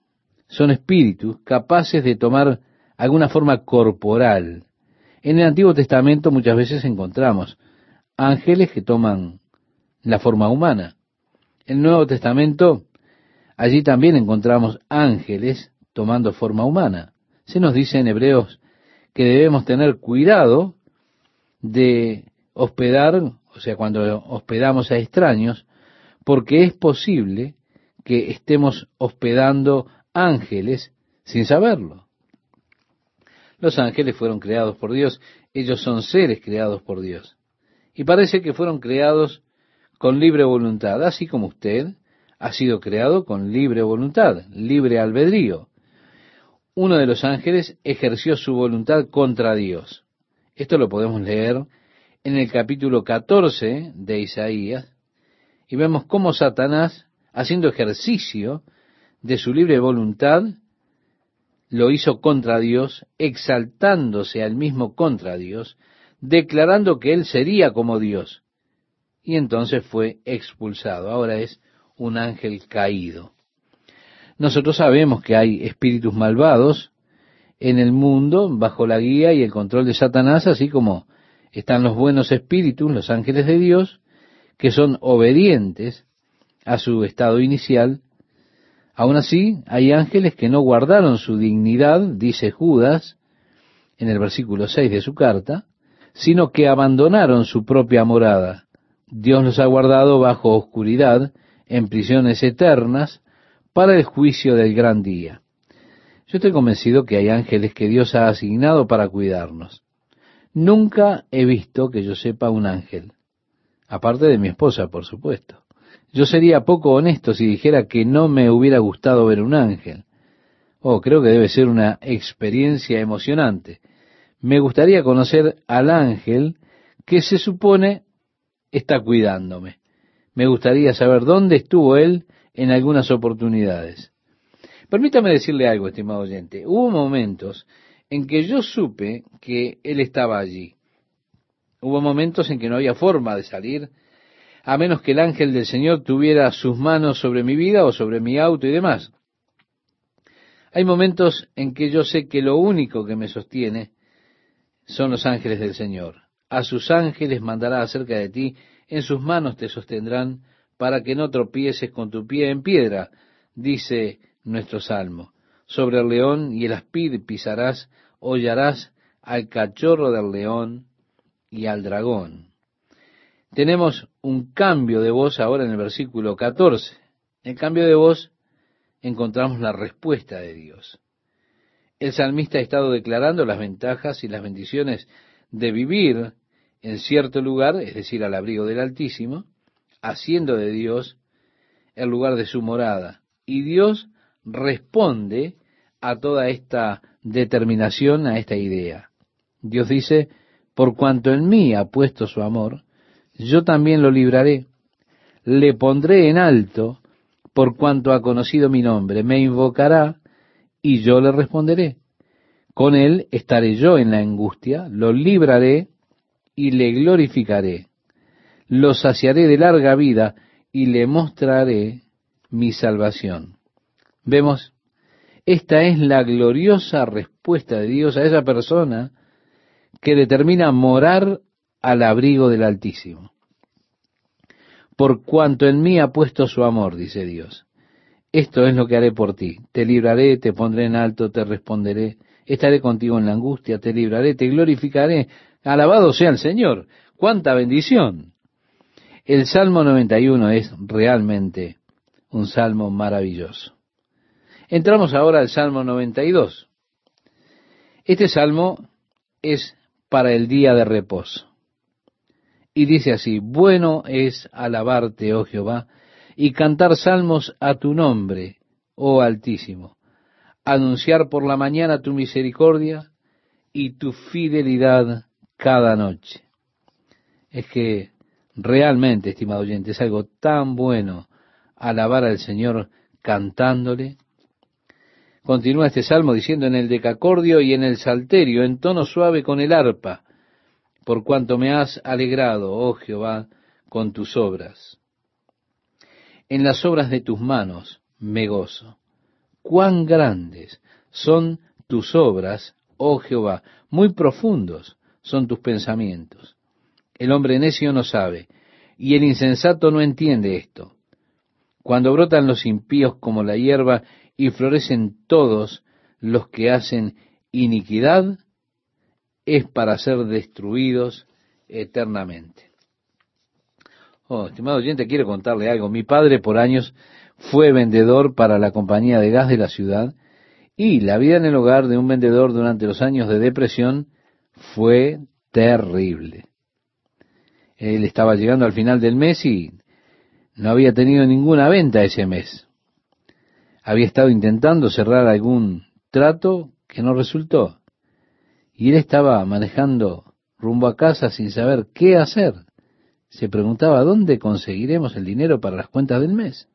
[0.47, 2.61] son espíritus capaces de tomar
[2.97, 4.63] alguna forma corporal.
[5.21, 7.59] En el Antiguo Testamento muchas veces encontramos
[8.17, 9.41] ángeles que toman
[10.05, 10.95] la forma humana.
[11.67, 12.85] En el Nuevo Testamento,
[13.57, 17.14] allí también encontramos ángeles tomando forma humana.
[17.45, 18.61] Se nos dice en Hebreos
[19.13, 20.75] que debemos tener cuidado
[21.61, 25.67] de hospedar, o sea, cuando hospedamos a extraños,
[26.25, 27.55] porque es posible
[28.03, 30.93] que estemos hospedando ángeles
[31.25, 32.07] sin saberlo.
[33.59, 35.21] Los ángeles fueron creados por Dios,
[35.53, 37.37] ellos son seres creados por Dios.
[37.95, 39.43] Y parece que fueron creados
[39.99, 41.95] con libre voluntad, así como usted
[42.39, 45.69] ha sido creado con libre voluntad, libre albedrío.
[46.77, 50.03] Uno de los ángeles ejerció su voluntad contra Dios.
[50.57, 51.67] Esto lo podemos leer
[52.25, 54.93] en el capítulo 14 de Isaías
[55.69, 58.65] y vemos cómo Satanás, haciendo ejercicio
[59.23, 60.43] de su libre voluntad,
[61.69, 65.79] lo hizo contra Dios, exaltándose al mismo contra Dios,
[66.21, 68.43] declarando que él sería como Dios.
[69.23, 71.09] Y entonces fue expulsado.
[71.09, 71.61] Ahora es
[71.97, 73.34] un ángel caído.
[74.39, 76.93] Nosotros sabemos que hay espíritus malvados
[77.61, 81.07] en el mundo bajo la guía y el control de Satanás, así como
[81.53, 84.01] están los buenos espíritus, los ángeles de Dios,
[84.59, 86.05] que son obedientes
[86.65, 88.01] a su estado inicial.
[88.95, 93.19] Aún así, hay ángeles que no guardaron su dignidad, dice Judas
[93.99, 95.67] en el versículo 6 de su carta,
[96.13, 98.65] sino que abandonaron su propia morada.
[99.07, 101.33] Dios los ha guardado bajo oscuridad,
[101.67, 103.23] en prisiones eternas,
[103.75, 105.43] para el juicio del gran día.
[106.29, 109.83] Yo estoy convencido que hay ángeles que Dios ha asignado para cuidarnos.
[110.55, 113.13] Nunca he visto que yo sepa un ángel,
[113.89, 115.65] aparte de mi esposa, por supuesto.
[116.13, 120.05] Yo sería poco honesto si dijera que no me hubiera gustado ver un ángel.
[120.81, 123.81] Oh, creo que debe ser una experiencia emocionante.
[124.41, 126.59] Me gustaría conocer al ángel
[127.05, 128.05] que se supone
[128.71, 129.79] está cuidándome.
[130.35, 134.13] Me gustaría saber dónde estuvo él en algunas oportunidades.
[134.89, 136.65] Permítame decirle algo, estimado oyente.
[136.67, 137.67] Hubo momentos
[138.09, 140.75] en que yo supe que Él estaba allí.
[141.81, 143.91] Hubo momentos en que no había forma de salir,
[144.63, 148.21] a menos que el ángel del Señor tuviera sus manos sobre mi vida o sobre
[148.21, 149.13] mi auto y demás.
[150.73, 153.91] Hay momentos en que yo sé que lo único que me sostiene
[154.87, 156.23] son los ángeles del Señor.
[156.49, 158.57] A sus ángeles mandará acerca de ti,
[158.89, 160.43] en sus manos te sostendrán
[160.77, 163.11] para que no tropieces con tu pie en piedra,
[163.55, 165.33] dice nuestro salmo.
[165.67, 170.87] Sobre el león y el aspid pisarás, hollarás al cachorro del león
[171.51, 172.53] y al dragón.
[173.55, 176.97] Tenemos un cambio de voz ahora en el versículo 14.
[177.45, 178.33] En el cambio de voz
[179.01, 181.01] encontramos la respuesta de Dios.
[182.01, 185.09] El salmista ha estado declarando las ventajas y las bendiciones
[185.51, 186.33] de vivir
[186.83, 189.47] en cierto lugar, es decir, al abrigo del Altísimo,
[190.05, 191.17] haciendo de Dios
[191.97, 193.23] el lugar de su morada.
[193.47, 194.09] Y Dios
[194.45, 195.57] responde
[196.01, 199.11] a toda esta determinación, a esta idea.
[199.63, 200.29] Dios dice,
[200.75, 202.85] por cuanto en mí ha puesto su amor,
[203.35, 204.67] yo también lo libraré.
[205.45, 207.01] Le pondré en alto
[207.55, 209.23] por cuanto ha conocido mi nombre.
[209.23, 210.17] Me invocará
[210.83, 211.97] y yo le responderé.
[212.75, 215.89] Con él estaré yo en la angustia, lo libraré
[216.55, 217.87] y le glorificaré.
[218.69, 220.35] Lo saciaré de larga vida
[220.73, 222.03] y le mostraré
[222.51, 223.57] mi salvación.
[224.25, 224.73] Vemos,
[225.47, 229.13] esta es la gloriosa respuesta de Dios a esa persona
[230.01, 231.41] que determina morar
[231.83, 233.33] al abrigo del Altísimo.
[234.97, 237.67] Por cuanto en mí ha puesto su amor, dice Dios.
[238.33, 239.59] Esto es lo que haré por ti.
[239.73, 242.17] Te libraré, te pondré en alto, te responderé.
[242.47, 245.29] Estaré contigo en la angustia, te libraré, te glorificaré.
[245.63, 246.87] Alabado sea el Señor.
[247.17, 248.34] ¡Cuánta bendición!
[249.25, 251.79] El Salmo 91 es realmente
[252.29, 253.73] un salmo maravilloso.
[254.69, 256.69] Entramos ahora al Salmo 92.
[258.05, 258.87] Este salmo
[259.41, 259.75] es
[260.11, 261.49] para el día de reposo.
[262.75, 265.87] Y dice así, bueno es alabarte, oh Jehová,
[266.37, 268.59] y cantar salmos a tu nombre,
[268.95, 269.97] oh Altísimo,
[270.67, 273.11] anunciar por la mañana tu misericordia
[273.73, 275.25] y tu fidelidad
[275.57, 276.43] cada noche.
[277.51, 278.14] Es que
[278.55, 281.29] realmente, estimado oyente, es algo tan bueno
[281.77, 282.89] alabar al Señor
[283.23, 284.17] cantándole,
[285.45, 289.61] Continúa este salmo diciendo en el decacordio y en el salterio, en tono suave con
[289.61, 290.23] el arpa,
[291.05, 293.49] por cuanto me has alegrado, oh Jehová,
[293.91, 294.99] con tus obras.
[296.49, 298.97] En las obras de tus manos me gozo.
[299.61, 300.81] Cuán grandes
[301.11, 306.54] son tus obras, oh Jehová, muy profundos son tus pensamientos.
[307.17, 308.49] El hombre necio no sabe,
[308.97, 310.93] y el insensato no entiende esto.
[311.83, 314.03] Cuando brotan los impíos como la hierba
[314.37, 315.85] y florecen todos
[316.19, 317.17] los que hacen
[317.53, 318.39] iniquidad,
[319.47, 321.27] es para ser destruidos
[321.69, 322.71] eternamente.
[324.27, 325.91] Oh, estimado oyente, quiero contarle algo.
[325.91, 326.95] Mi padre por años
[327.37, 330.15] fue vendedor para la compañía de gas de la ciudad
[330.77, 334.09] y la vida en el hogar de un vendedor durante los años de depresión
[334.75, 335.19] fue
[335.53, 336.47] terrible.
[337.85, 339.73] Él estaba llegando al final del mes y
[340.57, 342.67] no había tenido ninguna venta ese mes
[343.85, 347.81] había estado intentando cerrar algún trato que no resultó.
[348.73, 352.55] Y él estaba manejando rumbo a casa sin saber qué hacer.
[353.29, 356.67] Se preguntaba dónde conseguiremos el dinero para las cuentas del mes.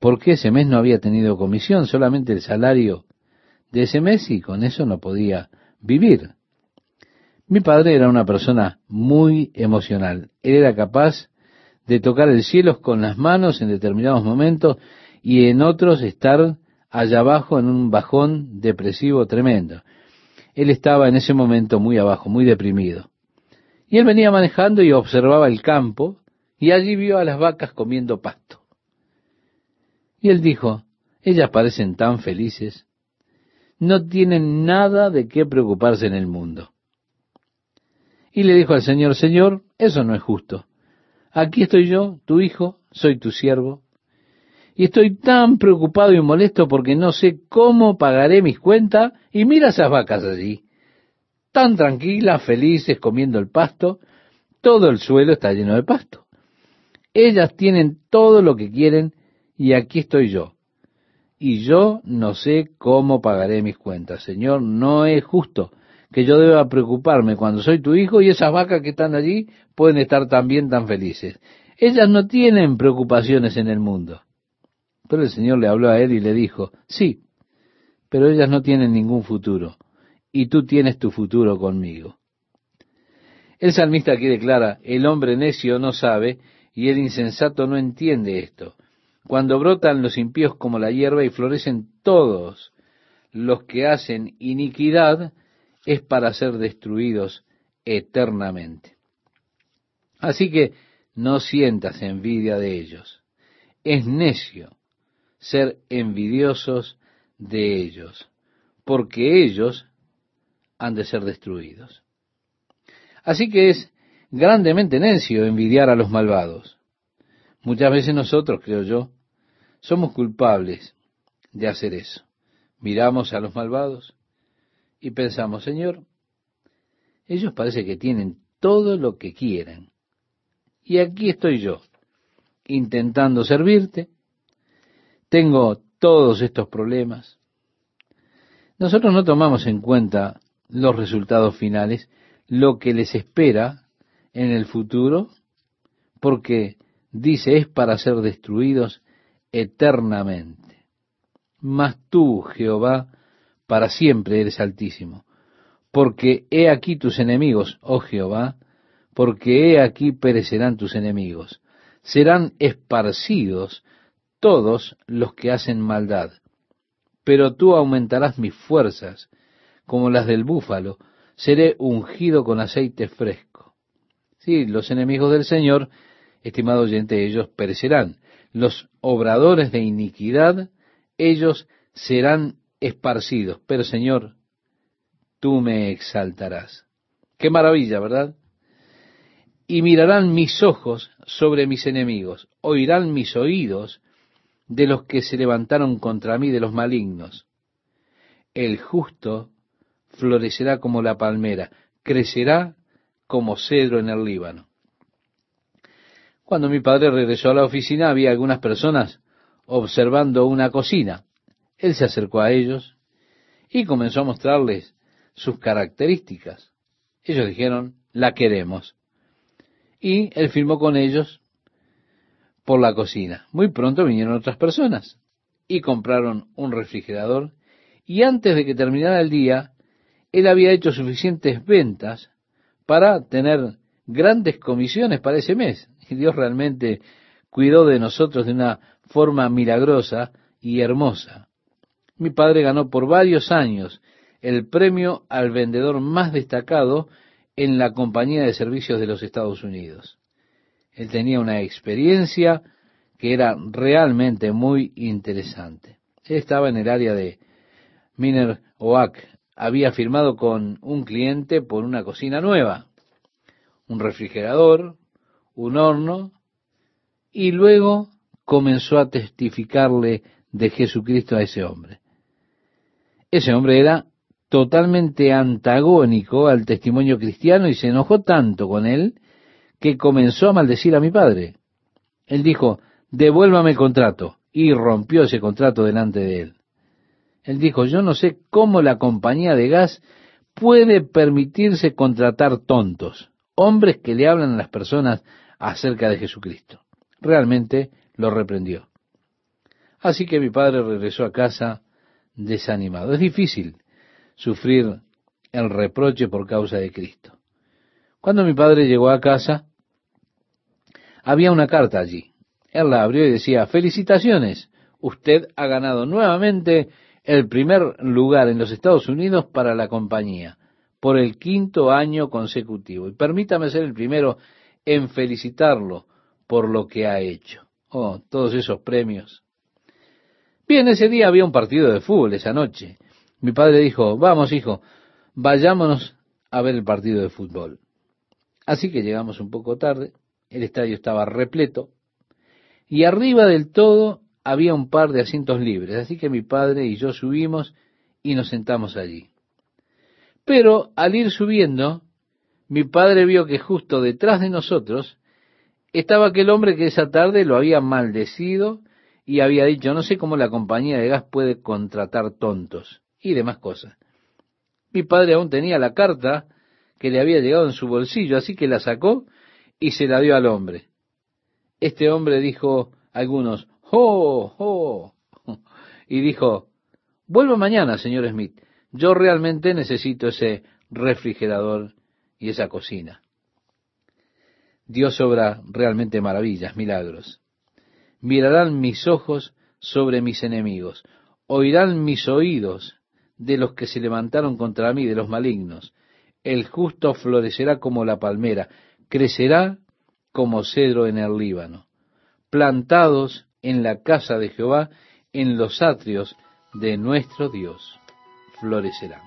[0.00, 3.04] Porque ese mes no había tenido comisión, solamente el salario
[3.70, 5.50] de ese mes y con eso no podía
[5.80, 6.30] vivir.
[7.48, 10.30] Mi padre era una persona muy emocional.
[10.42, 11.28] Él era capaz
[11.86, 14.78] de tocar el cielo con las manos en determinados momentos
[15.22, 16.56] y en otros estar
[16.90, 19.82] allá abajo en un bajón depresivo tremendo.
[20.54, 23.10] Él estaba en ese momento muy abajo, muy deprimido.
[23.88, 26.16] Y él venía manejando y observaba el campo
[26.58, 28.60] y allí vio a las vacas comiendo pasto.
[30.20, 30.82] Y él dijo,
[31.22, 32.86] ellas parecen tan felices,
[33.78, 36.70] no tienen nada de qué preocuparse en el mundo.
[38.36, 40.66] Y le dijo al Señor, Señor, eso no es justo.
[41.32, 43.80] Aquí estoy yo, tu hijo, soy tu siervo,
[44.74, 49.68] y estoy tan preocupado y molesto porque no sé cómo pagaré mis cuentas, y mira
[49.68, 50.64] esas vacas allí,
[51.50, 54.00] tan tranquilas, felices, comiendo el pasto,
[54.60, 56.26] todo el suelo está lleno de pasto.
[57.14, 59.14] Ellas tienen todo lo que quieren
[59.56, 60.52] y aquí estoy yo.
[61.38, 64.22] Y yo no sé cómo pagaré mis cuentas.
[64.24, 65.70] Señor, no es justo
[66.12, 69.98] que yo deba preocuparme cuando soy tu hijo y esas vacas que están allí pueden
[69.98, 71.38] estar también tan felices.
[71.76, 74.22] Ellas no tienen preocupaciones en el mundo.
[75.08, 77.22] Pero el Señor le habló a él y le dijo, sí,
[78.08, 79.76] pero ellas no tienen ningún futuro,
[80.32, 82.16] y tú tienes tu futuro conmigo.
[83.58, 86.38] El salmista aquí declara, el hombre necio no sabe
[86.74, 88.74] y el insensato no entiende esto.
[89.26, 92.72] Cuando brotan los impíos como la hierba y florecen todos
[93.32, 95.32] los que hacen iniquidad,
[95.86, 97.44] es para ser destruidos
[97.84, 98.96] eternamente.
[100.18, 100.74] Así que
[101.14, 103.22] no sientas envidia de ellos.
[103.84, 104.76] Es necio
[105.38, 106.98] ser envidiosos
[107.38, 108.28] de ellos,
[108.84, 109.86] porque ellos
[110.78, 112.02] han de ser destruidos.
[113.22, 113.92] Así que es
[114.30, 116.78] grandemente necio envidiar a los malvados.
[117.62, 119.10] Muchas veces nosotros, creo yo,
[119.80, 120.96] somos culpables
[121.52, 122.24] de hacer eso.
[122.80, 124.15] Miramos a los malvados
[125.00, 126.04] y pensamos, Señor,
[127.26, 129.90] ellos parece que tienen todo lo que quieren.
[130.82, 131.80] Y aquí estoy yo,
[132.66, 134.08] intentando servirte.
[135.28, 137.38] Tengo todos estos problemas.
[138.78, 142.08] Nosotros no tomamos en cuenta los resultados finales,
[142.46, 143.86] lo que les espera
[144.32, 145.30] en el futuro,
[146.20, 146.76] porque
[147.10, 149.02] dice es para ser destruidos
[149.50, 150.86] eternamente.
[151.60, 153.08] Mas tú, Jehová,
[153.66, 155.24] para siempre eres altísimo.
[155.90, 158.56] Porque he aquí tus enemigos, oh Jehová,
[159.14, 161.62] porque he aquí perecerán tus enemigos.
[162.02, 163.82] Serán esparcidos
[164.40, 166.30] todos los que hacen maldad.
[167.24, 169.28] Pero tú aumentarás mis fuerzas,
[169.86, 170.98] como las del búfalo,
[171.34, 173.74] seré ungido con aceite fresco.
[174.38, 175.88] Sí, los enemigos del Señor,
[176.42, 178.18] estimado oyente, ellos perecerán.
[178.52, 180.70] Los obradores de iniquidad,
[181.18, 183.60] ellos serán esparcidos.
[183.66, 184.34] Pero Señor,
[185.40, 186.86] tú me exaltarás.
[187.38, 188.34] Qué maravilla, ¿verdad?
[189.66, 194.00] Y mirarán mis ojos sobre mis enemigos, oirán mis oídos
[194.68, 197.46] de los que se levantaron contra mí, de los malignos.
[198.54, 199.50] El justo
[200.10, 201.70] florecerá como la palmera,
[202.02, 202.76] crecerá
[203.26, 204.68] como cedro en el Líbano.
[206.44, 209.20] Cuando mi padre regresó a la oficina había algunas personas
[209.66, 211.24] observando una cocina.
[211.78, 212.96] Él se acercó a ellos
[213.68, 214.94] y comenzó a mostrarles
[215.34, 216.72] sus características.
[217.22, 218.96] Ellos dijeron, la queremos.
[220.00, 221.40] Y él firmó con ellos
[222.64, 223.46] por la cocina.
[223.52, 225.18] Muy pronto vinieron otras personas
[225.68, 227.52] y compraron un refrigerador
[228.06, 229.72] y antes de que terminara el día,
[230.32, 232.30] él había hecho suficientes ventas
[232.86, 235.90] para tener grandes comisiones para ese mes.
[236.08, 237.00] Y Dios realmente
[237.50, 241.48] cuidó de nosotros de una forma milagrosa y hermosa
[242.18, 244.00] mi padre ganó por varios años
[244.40, 247.08] el premio al vendedor más destacado
[247.56, 250.18] en la compañía de servicios de los Estados Unidos.
[250.92, 252.62] Él tenía una experiencia
[253.18, 255.98] que era realmente muy interesante.
[256.24, 257.38] Él estaba en el área de
[258.16, 259.18] Miner Oak.
[259.54, 262.86] Había firmado con un cliente por una cocina nueva,
[263.88, 264.96] un refrigerador,
[265.54, 266.32] un horno,
[267.32, 268.10] y luego
[268.44, 272.00] comenzó a testificarle de Jesucristo a ese hombre.
[273.30, 274.06] Ese hombre era
[274.48, 279.14] totalmente antagónico al testimonio cristiano y se enojó tanto con él
[279.80, 281.56] que comenzó a maldecir a mi padre.
[282.26, 286.54] Él dijo, devuélvame el contrato, y rompió ese contrato delante de él.
[287.44, 290.02] Él dijo, yo no sé cómo la compañía de gas
[290.54, 295.22] puede permitirse contratar tontos, hombres que le hablan a las personas
[295.58, 296.80] acerca de Jesucristo.
[297.20, 298.88] Realmente lo reprendió.
[300.00, 301.82] Así que mi padre regresó a casa
[302.36, 303.14] desanimado.
[303.14, 303.76] Es difícil
[304.36, 305.00] sufrir
[305.52, 307.38] el reproche por causa de Cristo.
[308.20, 309.66] Cuando mi padre llegó a casa,
[311.22, 312.32] había una carta allí.
[312.70, 314.70] Él la abrió y decía, felicitaciones,
[315.00, 316.88] usted ha ganado nuevamente
[317.24, 320.58] el primer lugar en los Estados Unidos para la compañía
[321.00, 323.08] por el quinto año consecutivo.
[323.08, 324.38] Y permítame ser el primero
[324.84, 326.06] en felicitarlo
[326.46, 327.62] por lo que ha hecho.
[327.88, 329.44] Oh, todos esos premios.
[330.68, 332.98] Bien, ese día había un partido de fútbol esa noche.
[333.40, 334.82] Mi padre dijo, vamos hijo,
[335.34, 336.16] vayámonos
[336.50, 337.78] a ver el partido de fútbol.
[338.66, 340.12] Así que llegamos un poco tarde,
[340.50, 341.90] el estadio estaba repleto,
[342.88, 346.96] y arriba del todo había un par de asientos libres, así que mi padre y
[346.96, 347.72] yo subimos
[348.24, 349.30] y nos sentamos allí.
[350.44, 352.02] Pero al ir subiendo,
[352.68, 355.16] mi padre vio que justo detrás de nosotros
[355.92, 358.80] estaba aquel hombre que esa tarde lo había maldecido
[359.26, 363.58] y había dicho, no sé cómo la compañía de gas puede contratar tontos y demás
[363.58, 363.98] cosas.
[364.92, 366.46] Mi padre aún tenía la carta
[367.00, 369.26] que le había llegado en su bolsillo, así que la sacó
[369.80, 370.86] y se la dio al hombre.
[371.80, 375.12] Este hombre dijo algunos, ¡Oh, oh!
[376.08, 376.68] Y dijo,
[377.26, 378.60] vuelvo mañana, señor Smith.
[378.92, 381.94] Yo realmente necesito ese refrigerador
[382.38, 383.22] y esa cocina.
[384.86, 387.40] Dios obra realmente maravillas, milagros.
[388.26, 391.04] Mirarán mis ojos sobre mis enemigos,
[391.46, 392.96] oirán mis oídos
[393.36, 395.94] de los que se levantaron contra mí, de los malignos.
[396.42, 398.68] El justo florecerá como la palmera,
[399.08, 399.78] crecerá
[400.32, 401.86] como cedro en el Líbano,
[402.50, 404.90] plantados en la casa de Jehová,
[405.32, 406.34] en los atrios
[406.74, 407.96] de nuestro Dios,
[408.58, 409.26] florecerán.